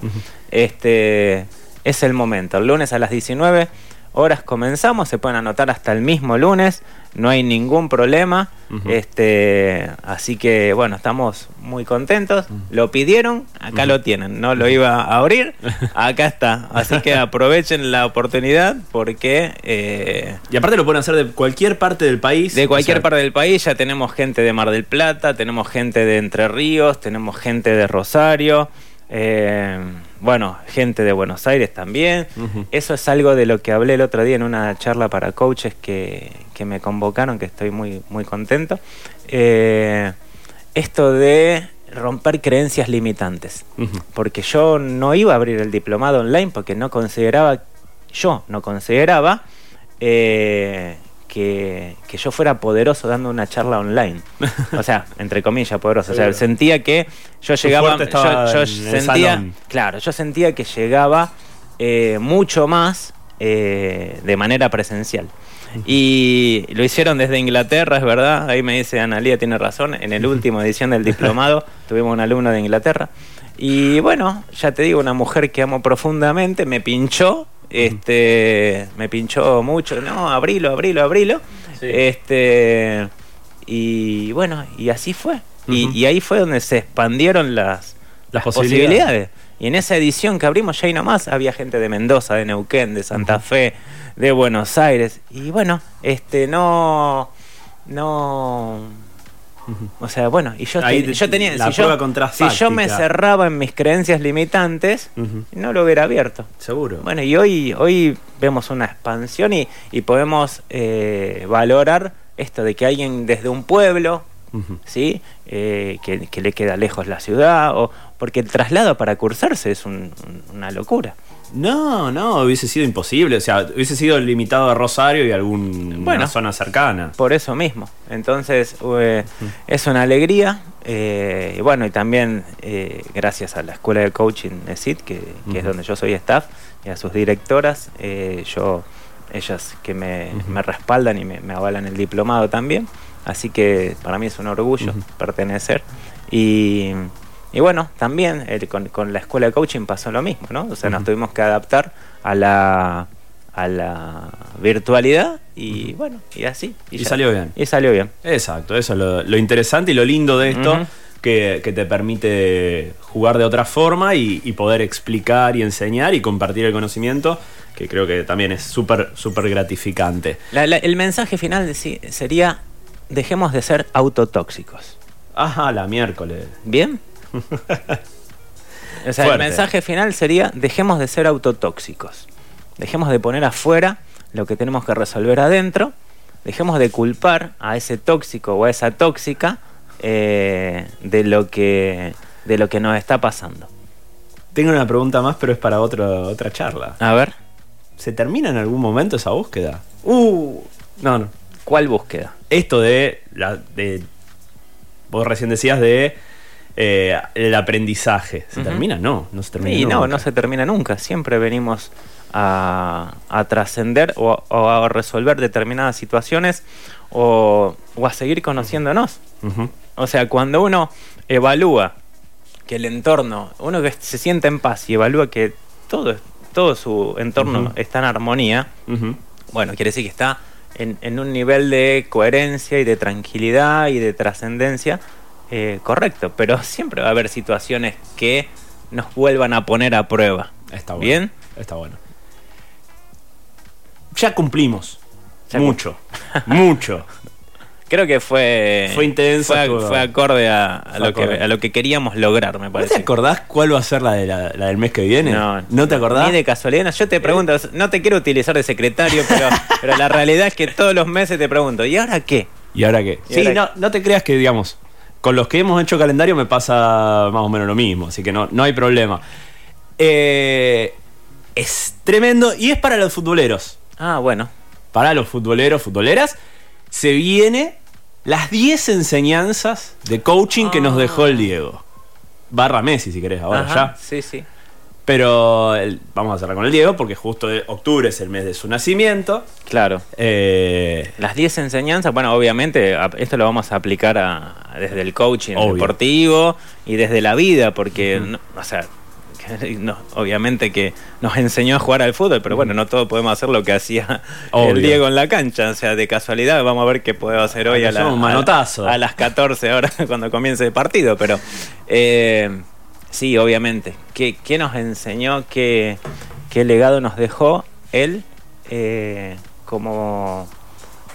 este 0.51 1.45
es 1.83 2.03
el 2.03 2.13
momento. 2.13 2.57
El 2.57 2.67
lunes 2.67 2.93
a 2.93 2.99
las 2.99 3.09
19 3.09 3.69
horas 4.17 4.41
comenzamos, 4.41 5.07
se 5.07 5.17
pueden 5.17 5.37
anotar 5.37 5.69
hasta 5.69 5.91
el 5.91 6.01
mismo 6.01 6.37
lunes, 6.37 6.81
no 7.13 7.29
hay 7.29 7.43
ningún 7.43 7.87
problema. 7.87 8.49
este, 8.89 9.89
así 10.03 10.35
que 10.35 10.73
bueno, 10.73 10.95
estamos 10.95 11.47
muy 11.61 11.85
contentos. 11.85 12.47
Lo 12.69 12.91
pidieron, 12.91 13.45
acá 13.59 13.85
lo 13.85 14.01
tienen, 14.01 14.41
no 14.41 14.55
lo 14.55 14.67
iba 14.67 15.01
a 15.01 15.17
abrir, 15.17 15.53
acá 15.95 16.25
está. 16.25 16.67
Así 16.73 16.99
que 17.01 17.15
aprovechen 17.15 17.91
la 17.91 18.05
oportunidad 18.05 18.75
porque... 18.91 19.53
Eh, 19.63 20.35
y 20.49 20.57
aparte 20.57 20.77
lo 20.77 20.85
pueden 20.85 20.99
hacer 20.99 21.15
de 21.15 21.27
cualquier 21.27 21.77
parte 21.77 22.05
del 22.05 22.19
país. 22.19 22.55
De 22.55 22.67
cualquier 22.67 23.01
parte 23.01 23.19
del 23.19 23.31
país, 23.31 23.63
ya 23.63 23.75
tenemos 23.75 24.11
gente 24.11 24.41
de 24.41 24.51
Mar 24.51 24.71
del 24.71 24.83
Plata, 24.83 25.35
tenemos 25.35 25.67
gente 25.67 26.05
de 26.05 26.17
Entre 26.17 26.47
Ríos, 26.47 26.99
tenemos 26.99 27.37
gente 27.37 27.69
de 27.69 27.87
Rosario. 27.87 28.69
Eh, 29.09 29.79
bueno, 30.19 30.57
gente 30.67 31.03
de 31.03 31.11
Buenos 31.11 31.47
Aires 31.47 31.73
también. 31.73 32.27
Eso 32.71 32.93
es 32.93 33.07
algo 33.07 33.35
de 33.35 33.45
lo 33.45 33.61
que 33.61 33.71
hablé 33.71 33.95
el 33.95 34.01
otro 34.01 34.23
día 34.23 34.35
en 34.35 34.43
una 34.43 34.77
charla 34.77 35.09
para 35.09 35.31
coaches 35.31 35.75
que, 35.79 36.31
me 36.65 36.79
convocaron, 36.79 37.39
que 37.39 37.45
estoy 37.45 37.71
muy, 37.71 38.01
muy 38.09 38.25
contento. 38.25 38.79
Eh, 39.27 40.11
esto 40.73 41.13
de 41.13 41.67
romper 41.91 42.41
creencias 42.41 42.89
limitantes. 42.89 43.65
Porque 44.13 44.41
yo 44.41 44.79
no 44.79 45.15
iba 45.15 45.33
a 45.33 45.35
abrir 45.35 45.59
el 45.61 45.71
diplomado 45.71 46.19
online 46.19 46.51
porque 46.53 46.75
no 46.75 46.89
consideraba, 46.89 47.63
yo 48.11 48.43
no 48.47 48.61
consideraba 48.61 49.43
eh, 49.99 50.97
que, 51.27 51.95
yo 52.11 52.31
fuera 52.31 52.59
poderoso 52.59 53.07
dando 53.07 53.29
una 53.29 53.47
charla 53.47 53.79
online. 53.79 54.21
O 54.77 54.83
sea, 54.83 55.05
entre 55.17 55.43
comillas, 55.43 55.79
poderoso. 55.79 56.11
O 56.13 56.15
sea, 56.15 56.31
sentía 56.33 56.83
que 56.83 57.07
yo 57.41 57.55
llegaba. 57.55 57.97
Yo, 58.53 58.65
sentía. 58.65 59.43
Claro, 59.67 59.99
yo 59.99 60.11
sentía 60.11 60.55
que 60.55 60.63
llegaba 60.63 61.31
eh, 61.79 62.17
mucho 62.19 62.67
más 62.67 63.13
eh, 63.39 64.19
de 64.23 64.37
manera 64.37 64.69
presencial. 64.69 65.27
Y 65.85 66.65
lo 66.69 66.83
hicieron 66.83 67.17
desde 67.17 67.37
Inglaterra, 67.37 67.97
es 67.97 68.03
verdad. 68.03 68.49
Ahí 68.49 68.63
me 68.63 68.77
dice 68.77 68.99
Analía, 68.99 69.37
tiene 69.37 69.57
razón. 69.57 69.93
En 69.93 70.13
el 70.13 70.25
último 70.25 70.61
edición 70.61 70.89
del 70.91 71.03
diplomado 71.03 71.65
tuvimos 71.87 72.13
un 72.13 72.19
alumno 72.19 72.51
de 72.51 72.59
Inglaterra. 72.59 73.09
Y 73.57 73.99
bueno, 73.99 74.43
ya 74.55 74.71
te 74.71 74.83
digo, 74.83 74.99
una 74.99 75.13
mujer 75.13 75.51
que 75.51 75.63
amo 75.63 75.81
profundamente 75.81 76.65
me 76.65 76.79
pinchó 76.79 77.47
este, 77.69 78.87
me 78.97 79.09
pinchó 79.09 79.61
mucho, 79.63 80.01
no, 80.01 80.29
abrilo, 80.29 80.71
abrilo, 80.71 81.03
abrilo. 81.03 81.41
Este, 81.81 83.07
y 83.65 84.31
bueno, 84.31 84.65
y 84.77 84.89
así 84.89 85.13
fue. 85.13 85.41
y, 85.67 86.05
ahí 86.05 86.21
fue 86.21 86.39
donde 86.39 86.59
se 86.61 86.77
expandieron 86.77 87.55
las, 87.55 87.95
las 88.31 88.43
posibilidades. 88.43 89.29
Y 89.59 89.67
en 89.67 89.75
esa 89.75 89.95
edición 89.95 90.37
que 90.39 90.45
abrimos 90.45 90.79
ya 90.79 90.87
y 90.87 90.93
nomás 90.93 91.27
había 91.27 91.51
gente 91.51 91.79
de 91.79 91.89
Mendoza, 91.89 92.35
de 92.35 92.45
Neuquén, 92.45 92.93
de 92.93 93.03
Santa 93.03 93.39
Fe, 93.39 93.73
de 94.15 94.31
Buenos 94.31 94.77
Aires. 94.77 95.19
Y 95.31 95.51
bueno, 95.51 95.81
este 96.03 96.47
no 96.47 97.31
no 97.87 98.81
o 99.99 100.07
sea, 100.07 100.27
bueno, 100.29 100.53
y 100.57 100.65
yo, 100.65 100.81
yo 100.81 101.29
tenía. 101.29 101.55
La 101.57 101.71
si, 101.71 101.81
yo, 101.81 101.97
si 102.31 102.49
yo 102.49 102.71
me 102.71 102.87
cerraba 102.87 103.47
en 103.47 103.57
mis 103.57 103.73
creencias 103.73 104.21
limitantes, 104.21 105.09
no 105.51 105.73
lo 105.73 105.83
hubiera 105.83 106.03
abierto. 106.03 106.45
Seguro. 106.57 106.99
Bueno, 107.03 107.21
y 107.21 107.35
hoy, 107.35 107.73
hoy 107.73 108.17
vemos 108.39 108.69
una 108.69 108.85
expansión 108.85 109.53
y, 109.53 109.67
podemos 110.05 110.61
eh, 110.69 111.45
valorar 111.49 112.13
esto 112.37 112.63
de 112.63 112.75
que 112.75 112.85
alguien 112.85 113.25
desde 113.25 113.49
un 113.49 113.63
pueblo, 113.63 114.23
¿sí? 114.85 115.21
Eh, 115.47 115.97
que, 116.03 116.41
le 116.41 116.51
queda 116.53 116.77
lejos 116.77 117.07
la 117.07 117.19
ciudad, 117.19 117.77
o 117.77 117.91
porque 118.17 118.39
el 118.39 118.49
traslado 118.49 118.97
para 118.97 119.15
cursarse 119.17 119.71
es 119.71 119.85
una 119.85 120.71
locura. 120.71 121.15
No, 121.53 122.11
no, 122.11 122.41
hubiese 122.41 122.67
sido 122.67 122.85
imposible. 122.85 123.37
O 123.37 123.41
sea, 123.41 123.67
hubiese 123.73 123.95
sido 123.95 124.19
limitado 124.19 124.69
a 124.69 124.73
Rosario 124.73 125.25
y 125.25 125.31
alguna 125.31 126.27
zona 126.27 126.51
cercana. 126.51 127.11
Por 127.15 127.33
eso 127.33 127.55
mismo. 127.55 127.89
Entonces, 128.09 128.75
eh, 128.99 129.23
es 129.67 129.87
una 129.87 130.01
alegría. 130.03 130.61
Eh, 130.83 131.55
y 131.57 131.61
bueno, 131.61 131.85
y 131.85 131.89
también 131.89 132.43
eh, 132.61 133.03
gracias 133.13 133.57
a 133.57 133.63
la 133.63 133.73
Escuela 133.73 134.01
de 134.01 134.11
Coaching 134.11 134.51
ESIT, 134.67 135.01
que, 135.01 135.21
que 135.51 135.59
es 135.59 135.65
donde 135.65 135.83
yo 135.83 135.95
soy 135.95 136.13
staff, 136.13 136.45
y 136.85 136.89
a 136.89 136.95
sus 136.95 137.11
directoras, 137.11 137.89
yo 138.55 138.83
ellas 139.33 139.75
que 139.83 139.93
me, 139.93 140.31
respaldan 140.61 141.17
y 141.17 141.25
me, 141.25 141.41
me, 141.41 141.53
avalan 141.53 141.85
el 141.85 141.97
diplomado 141.97 142.49
también. 142.49 142.87
Así 143.25 143.49
que 143.49 143.97
para 144.03 144.17
mí 144.17 144.27
es 144.27 144.39
un 144.39 144.47
orgullo 144.47 144.93
pertenecer. 145.17 145.83
Y 146.31 146.93
y 147.53 147.59
bueno, 147.59 147.89
también 147.97 148.45
eh, 148.47 148.67
con, 148.67 149.13
la 149.13 149.19
escuela 149.19 149.47
de 149.47 149.53
coaching 149.53 149.85
pasó 149.85 150.11
lo 150.11 150.21
mismo, 150.21 150.47
¿no? 150.51 150.67
O 150.69 150.75
sea, 150.75 150.89
nos 150.89 151.03
tuvimos 151.03 151.31
que 151.31 151.41
adaptar 151.41 151.93
a 152.23 152.35
la, 152.35 153.07
a 153.53 153.67
la 153.67 154.29
virtualidad 154.61 155.39
y 155.55 155.93
bueno, 155.93 156.21
y 156.35 156.45
así. 156.45 156.75
Y, 156.91 157.03
salió 157.05 157.31
bien. 157.31 157.51
Y 157.55 157.65
salió 157.65 157.91
bien. 157.91 158.09
Exacto, 158.23 158.75
eso 158.75 158.93
es 158.93 159.27
lo, 159.27 159.37
interesante 159.37 159.91
y 159.91 159.93
lo 159.93 160.05
lindo 160.05 160.37
de 160.37 160.51
esto. 160.51 160.85
Que, 161.21 161.61
te 161.63 161.85
permite 161.85 162.93
jugar 163.01 163.37
de 163.37 163.43
otra 163.43 163.65
forma 163.65 164.15
y, 164.15 164.51
poder 164.53 164.81
explicar 164.81 165.55
y 165.55 165.61
enseñar 165.61 166.13
y 166.13 166.21
compartir 166.21 166.65
el 166.65 166.73
conocimiento, 166.73 167.39
que 167.75 167.87
creo 167.87 168.07
que 168.07 168.23
también 168.23 168.51
es 168.51 168.63
súper, 168.63 169.11
súper 169.15 169.49
gratificante. 169.49 170.37
el 170.53 170.95
mensaje 170.95 171.37
final 171.37 171.73
sería, 171.75 172.59
dejemos 173.09 173.53
de 173.53 173.61
ser 173.61 173.87
autotóxicos. 173.93 174.97
Ajá, 175.35 175.71
la 175.71 175.87
miércoles. 175.87 176.45
¿Bien? 176.63 176.99
O 179.07 179.13
sea, 179.13 179.33
el 179.33 179.39
mensaje 179.39 179.81
final 179.81 180.13
sería, 180.13 180.51
dejemos 180.53 180.99
de 180.99 181.07
ser 181.07 181.27
autotóxicos. 181.27 182.27
Dejemos 182.77 183.09
de 183.09 183.19
poner 183.19 183.43
afuera 183.43 183.99
lo 184.33 184.45
que 184.45 184.55
tenemos 184.55 184.85
que 184.85 184.93
resolver 184.93 185.39
adentro. 185.39 185.93
Dejemos 186.43 186.79
de 186.79 186.89
culpar 186.89 187.53
a 187.59 187.75
ese 187.75 187.97
tóxico 187.97 188.53
o 188.53 188.65
a 188.65 188.69
esa 188.69 188.91
tóxica 188.91 189.59
eh, 189.99 190.87
de, 191.01 191.23
lo 191.23 191.49
que, 191.49 192.13
de 192.45 192.57
lo 192.57 192.69
que 192.69 192.79
nos 192.79 192.97
está 192.97 193.19
pasando. 193.19 193.67
Tengo 194.53 194.71
una 194.71 194.87
pregunta 194.87 195.21
más, 195.21 195.35
pero 195.35 195.53
es 195.53 195.59
para 195.59 195.81
otra 195.81 196.51
charla. 196.51 196.95
A 196.99 197.13
ver. 197.13 197.33
¿Se 197.97 198.11
termina 198.11 198.49
en 198.49 198.57
algún 198.57 198.79
momento 198.79 199.15
esa 199.15 199.31
búsqueda? 199.31 199.81
Uh, 200.03 200.61
no, 201.01 201.17
no. 201.17 201.29
¿Cuál 201.63 201.87
búsqueda? 201.87 202.33
Esto 202.49 202.79
de, 202.79 203.23
la, 203.33 203.57
de 203.75 204.03
vos 205.09 205.27
recién 205.27 205.49
decías 205.49 205.79
de 205.79 206.15
eh, 206.79 207.19
el 207.33 207.55
aprendizaje. 207.55 208.45
¿Se 208.49 208.61
termina? 208.61 208.97
No, 208.97 209.27
no 209.31 209.41
se 209.41 209.51
termina. 209.51 209.75
Sí, 209.75 209.85
no, 209.87 210.05
no 210.05 210.19
se 210.19 210.31
termina 210.31 210.63
nunca. 210.63 210.99
Siempre 210.99 211.39
venimos 211.39 211.91
a, 212.31 213.15
trascender 213.49 214.13
o, 214.15 214.43
a 214.49 214.87
resolver 214.87 215.39
determinadas 215.39 215.95
situaciones 215.95 216.61
o, 217.09 217.75
a 218.03 218.13
seguir 218.13 218.43
conociéndonos. 218.43 219.19
O 219.95 220.05
sea, 220.05 220.29
cuando 220.29 220.61
uno 220.61 220.91
evalúa 221.27 221.95
que 222.67 222.75
el 222.75 222.85
entorno, 222.85 223.49
uno 223.57 223.81
que 223.81 223.91
se 223.91 224.19
siente 224.19 224.47
en 224.47 224.59
paz 224.59 224.87
y 224.87 224.93
evalúa 224.93 225.31
que 225.31 225.53
todo, 225.89 226.15
todo 226.53 226.75
su 226.75 227.15
entorno 227.17 227.73
está 227.75 227.99
en 227.99 228.05
armonía, 228.05 228.67
bueno, 229.51 229.73
quiere 229.73 229.89
decir 229.89 230.03
que 230.03 230.09
está 230.09 230.37
en, 230.75 230.99
en, 231.01 231.19
un 231.19 231.33
nivel 231.33 231.71
de 231.71 232.05
coherencia 232.07 232.79
y 232.79 232.83
de 232.83 232.97
tranquilidad 232.97 233.87
y 233.87 233.97
de 233.97 234.13
trascendencia 234.13 234.99
eh, 235.51 235.79
correcto, 235.83 236.31
pero 236.35 236.61
siempre 236.63 237.01
va 237.01 237.07
a 237.07 237.11
haber 237.11 237.29
situaciones 237.29 237.95
que 238.15 238.47
nos 238.91 239.13
vuelvan 239.15 239.53
a 239.53 239.65
poner 239.65 239.95
a 239.95 240.07
prueba. 240.07 240.51
Está 240.71 240.93
bueno. 240.93 241.05
¿Bien? 241.05 241.31
Está 241.57 241.75
bueno. 241.75 241.95
Ya 244.15 244.33
cumplimos. 244.33 244.99
mucho. 245.53 245.97
mucho. 246.45 247.05
Creo 247.89 248.05
que 248.05 248.19
fue. 248.19 248.91
Fue 248.95 249.05
intenso. 249.05 249.53
Fue, 249.87 249.99
acorde, 249.99 250.49
a, 250.49 250.83
lo 250.99 251.13
Que, 251.13 251.23
a, 251.23 251.47
lo 251.47 251.57
Que, 251.57 251.71
queríamos 251.71 252.17
lograr, 252.17 252.59
me 252.59 252.69
parece. 252.69 252.93
¿No 252.93 252.97
te 252.97 253.01
acordás 253.01 253.41
cuál 253.47 253.73
va 253.73 253.79
a 253.79 253.83
ser 253.83 254.01
la, 254.01 254.13
de 254.13 254.27
la, 254.27 254.49
del 254.49 254.77
mes 254.77 254.91
que 254.91 255.03
viene? 255.03 255.31
No. 255.31 255.63
¿No 255.69 255.87
te 255.87 255.95
acordás? 255.95 256.27
Ni 256.27 256.33
de 256.33 256.43
casualidad. 256.43 256.91
Yo 256.91 257.07
te 257.07 257.21
pregunto, 257.21 257.55
no 257.71 257.89
te 257.89 258.01
quiero 258.01 258.17
utilizar 258.17 258.55
de 258.55 258.63
secretario, 258.63 259.23
pero, 259.29 259.47
pero 259.79 259.95
la 259.95 260.09
realidad 260.09 260.47
es 260.47 260.55
que 260.55 260.67
todos 260.67 260.93
los 260.93 261.07
meses 261.07 261.37
te 261.39 261.47
pregunto, 261.47 261.85
¿y 261.85 261.95
ahora 261.95 262.19
qué? 262.19 262.47
¿Y 262.73 262.83
ahora 262.83 263.01
qué? 263.03 263.19
sí, 263.29 263.47
no, 263.53 263.69
no 263.75 263.89
te 263.89 264.03
creas 264.03 264.21
que, 264.21 264.35
digamos, 264.35 264.77
con 265.27 265.35
los 265.35 265.49
que 265.49 265.59
hemos 265.59 265.83
hecho 265.83 265.99
calendario 265.99 266.37
me 266.37 266.45
pasa 266.45 267.29
más 267.33 267.41
o 267.41 267.49
menos 267.49 267.67
lo 267.67 267.75
mismo, 267.75 268.07
así 268.07 268.23
que 268.23 268.31
no, 268.31 268.47
no 268.49 268.63
hay 268.63 268.71
problema. 268.71 269.19
Eh, 269.97 270.95
es 271.53 271.95
tremendo 272.05 272.53
y 272.57 272.71
es 272.71 272.79
para 272.79 272.95
los 272.95 273.11
futboleros. 273.11 273.77
Ah, 273.97 274.19
bueno. 274.19 274.47
Para 274.93 275.13
los 275.13 275.27
futboleros, 275.27 275.81
futboleras, 275.81 276.37
se 276.89 277.11
viene 277.11 277.77
las 278.23 278.49
10 278.51 278.87
enseñanzas 278.87 279.97
de 280.05 280.21
coaching 280.21 280.69
que 280.69 280.79
nos 280.79 280.95
dejó 280.95 281.27
el 281.27 281.37
Diego. 281.37 281.83
Barra 282.49 282.81
Messi, 282.81 283.11
si 283.11 283.19
querés, 283.19 283.41
ahora 283.41 283.67
ya. 283.67 283.97
Sí, 283.99 284.21
sí. 284.21 284.45
Pero 285.07 285.73
vamos 286.13 286.35
a 286.35 286.37
cerrar 286.37 286.57
con 286.57 286.65
el 286.65 286.71
Diego 286.73 286.97
porque 286.97 287.15
justo 287.15 287.47
octubre 287.67 288.09
es 288.09 288.19
el 288.19 288.27
mes 288.27 288.43
de 288.43 288.53
su 288.53 288.67
nacimiento. 288.67 289.45
Claro. 289.63 290.01
Eh, 290.17 291.13
Las 291.17 291.33
10 291.33 291.59
enseñanzas, 291.59 292.13
bueno, 292.13 292.33
obviamente 292.33 292.97
esto 293.17 293.37
lo 293.37 293.45
vamos 293.45 293.71
a 293.71 293.77
aplicar 293.77 294.17
desde 294.77 294.99
el 294.99 295.13
coaching 295.13 295.55
deportivo 295.55 296.57
y 296.85 296.97
desde 296.97 297.21
la 297.21 297.35
vida, 297.35 297.73
porque, 297.73 298.21
o 298.57 298.63
sea, 298.65 298.85
obviamente 300.15 300.73
que 300.73 300.93
nos 301.21 301.37
enseñó 301.37 301.77
a 301.77 301.79
jugar 301.79 302.01
al 302.01 302.13
fútbol, 302.13 302.41
pero 302.41 302.57
bueno, 302.57 302.73
no 302.73 302.87
todos 302.87 303.07
podemos 303.07 303.31
hacer 303.31 303.47
lo 303.47 303.63
que 303.63 303.71
hacía 303.71 304.21
el 304.53 304.81
Diego 304.81 305.07
en 305.07 305.15
la 305.15 305.29
cancha. 305.29 305.69
O 305.69 305.75
sea, 305.75 305.95
de 305.95 306.05
casualidad, 306.09 306.61
vamos 306.65 306.83
a 306.83 306.85
ver 306.85 307.01
qué 307.01 307.13
puedo 307.13 307.41
hacer 307.41 307.69
hoy 307.69 307.85
a, 307.85 307.93
la, 307.93 308.09
a, 308.09 308.97
las 308.97 309.15
14 309.15 309.71
horas 309.71 309.93
cuando 310.07 310.29
comience 310.29 310.65
el 310.65 310.73
partido. 310.73 311.15
Pero 311.15 311.39
eh, 311.87 312.61
sí, 313.09 313.37
obviamente. 313.37 313.95
¿Qué, 314.13 314.35
¿Qué, 314.43 314.57
nos 314.57 314.75
enseñó? 314.75 315.45
¿Qué, 315.49 315.97
¿Qué 316.49 316.65
legado 316.65 317.01
nos 317.01 317.15
dejó 317.15 317.65
él 317.91 318.23
eh, 318.69 319.37
como 319.65 320.47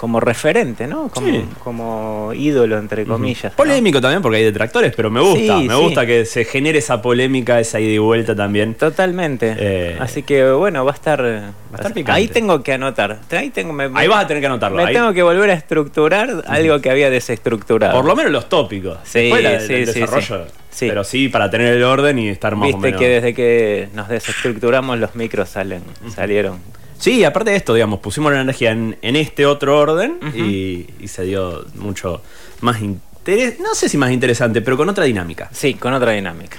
como 0.03 0.19
referente, 0.19 0.89
¿no? 0.89 1.11
Como, 1.11 1.45
como 1.63 2.33
ídolo, 2.35 2.77
entre 2.77 3.07
comillas. 3.07 3.53
Polémico 3.53 4.01
también, 4.01 4.21
porque 4.21 4.39
hay 4.39 4.43
detractores, 4.43 4.93
pero 4.97 5.13
me 5.13 5.21
gusta. 5.21 5.59
me 5.59 5.77
gusta 5.77 6.05
que 6.05 6.25
se 6.25 6.45
genere 6.45 6.81
esa 6.81 7.01
polémica, 7.01 7.61
esa 7.61 7.79
ida 7.79 7.93
y 7.93 7.99
vuelta 7.99 8.35
también. 8.35 8.75
Totalmente. 8.75 9.55
Eh, 9.57 9.97
Así 10.01 10.25
que, 10.25 10.51
bueno, 10.51 10.85
va 10.85 10.91
a 10.91 10.95
estar. 10.95 11.23
Va 11.23 11.79
a 11.79 11.89
estar 11.89 12.11
ahí 12.11 12.27
tengo 12.27 12.65
que 12.65 12.73
anotar. 12.73 13.21
Ahí, 13.31 13.51
tengo, 13.51 13.81
ahí 13.95 14.09
vas 14.09 14.25
a 14.25 14.27
tener 14.27 14.41
que 14.41 14.49
anotarlo. 14.49 14.85
Me 14.85 14.93
tengo 14.93 15.13
que 15.13 15.23
volver 15.23 15.51
a 15.51 15.55
estructurar 15.55 16.43
algo 16.49 16.81
que 16.81 16.91
había 16.91 17.09
desestructurado. 17.09 17.95
Por 17.95 18.05
lo 18.05 18.17
menos 18.17 18.33
los 18.33 18.49
tópicos. 18.49 18.99
Sí, 19.05 19.31
sí, 19.31 19.73
el 19.73 19.87
desarrollo. 19.87 20.47
Sí. 20.47 20.62
Pero 20.79 21.05
sí, 21.05 21.29
para 21.29 21.51
tener 21.51 21.75
el 21.77 21.83
orden 21.85 22.19
y 22.19 22.29
estar 22.29 22.57
más 22.57 22.69
Viste 22.69 22.79
o 22.79 22.81
menos. 22.81 23.01
que 23.01 23.09
desde 23.09 23.35
que 23.35 23.89
nos 23.95 24.09
desestructuramos 24.09 24.99
los 24.99 25.15
micros 25.15 25.49
salen, 25.49 25.83
salieron 26.15 26.59
Sí, 27.03 27.25
aparte 27.25 27.51
de 27.51 27.57
esto, 27.57 27.75
digamos, 27.75 27.99
pusimos 27.99 28.33
la 28.33 28.43
energía 28.43 28.71
en, 28.71 28.97
este 29.03 29.45
otro 29.45 29.77
orden 29.77 30.21
y, 30.37 30.87
se 31.09 31.25
dio 31.25 31.67
mucho 31.75 32.23
más 32.61 32.81
interés, 32.81 33.59
no 33.59 33.75
sé 33.75 33.89
si 33.89 33.99
más 33.99 34.13
interesante, 34.13 34.63
pero 34.63 34.77
con 34.77 34.89
otra 34.89 35.03
dinámica. 35.03 35.51
Sí, 35.53 35.75
con 35.75 35.95
otra 35.95 36.13
dinámica. 36.13 36.59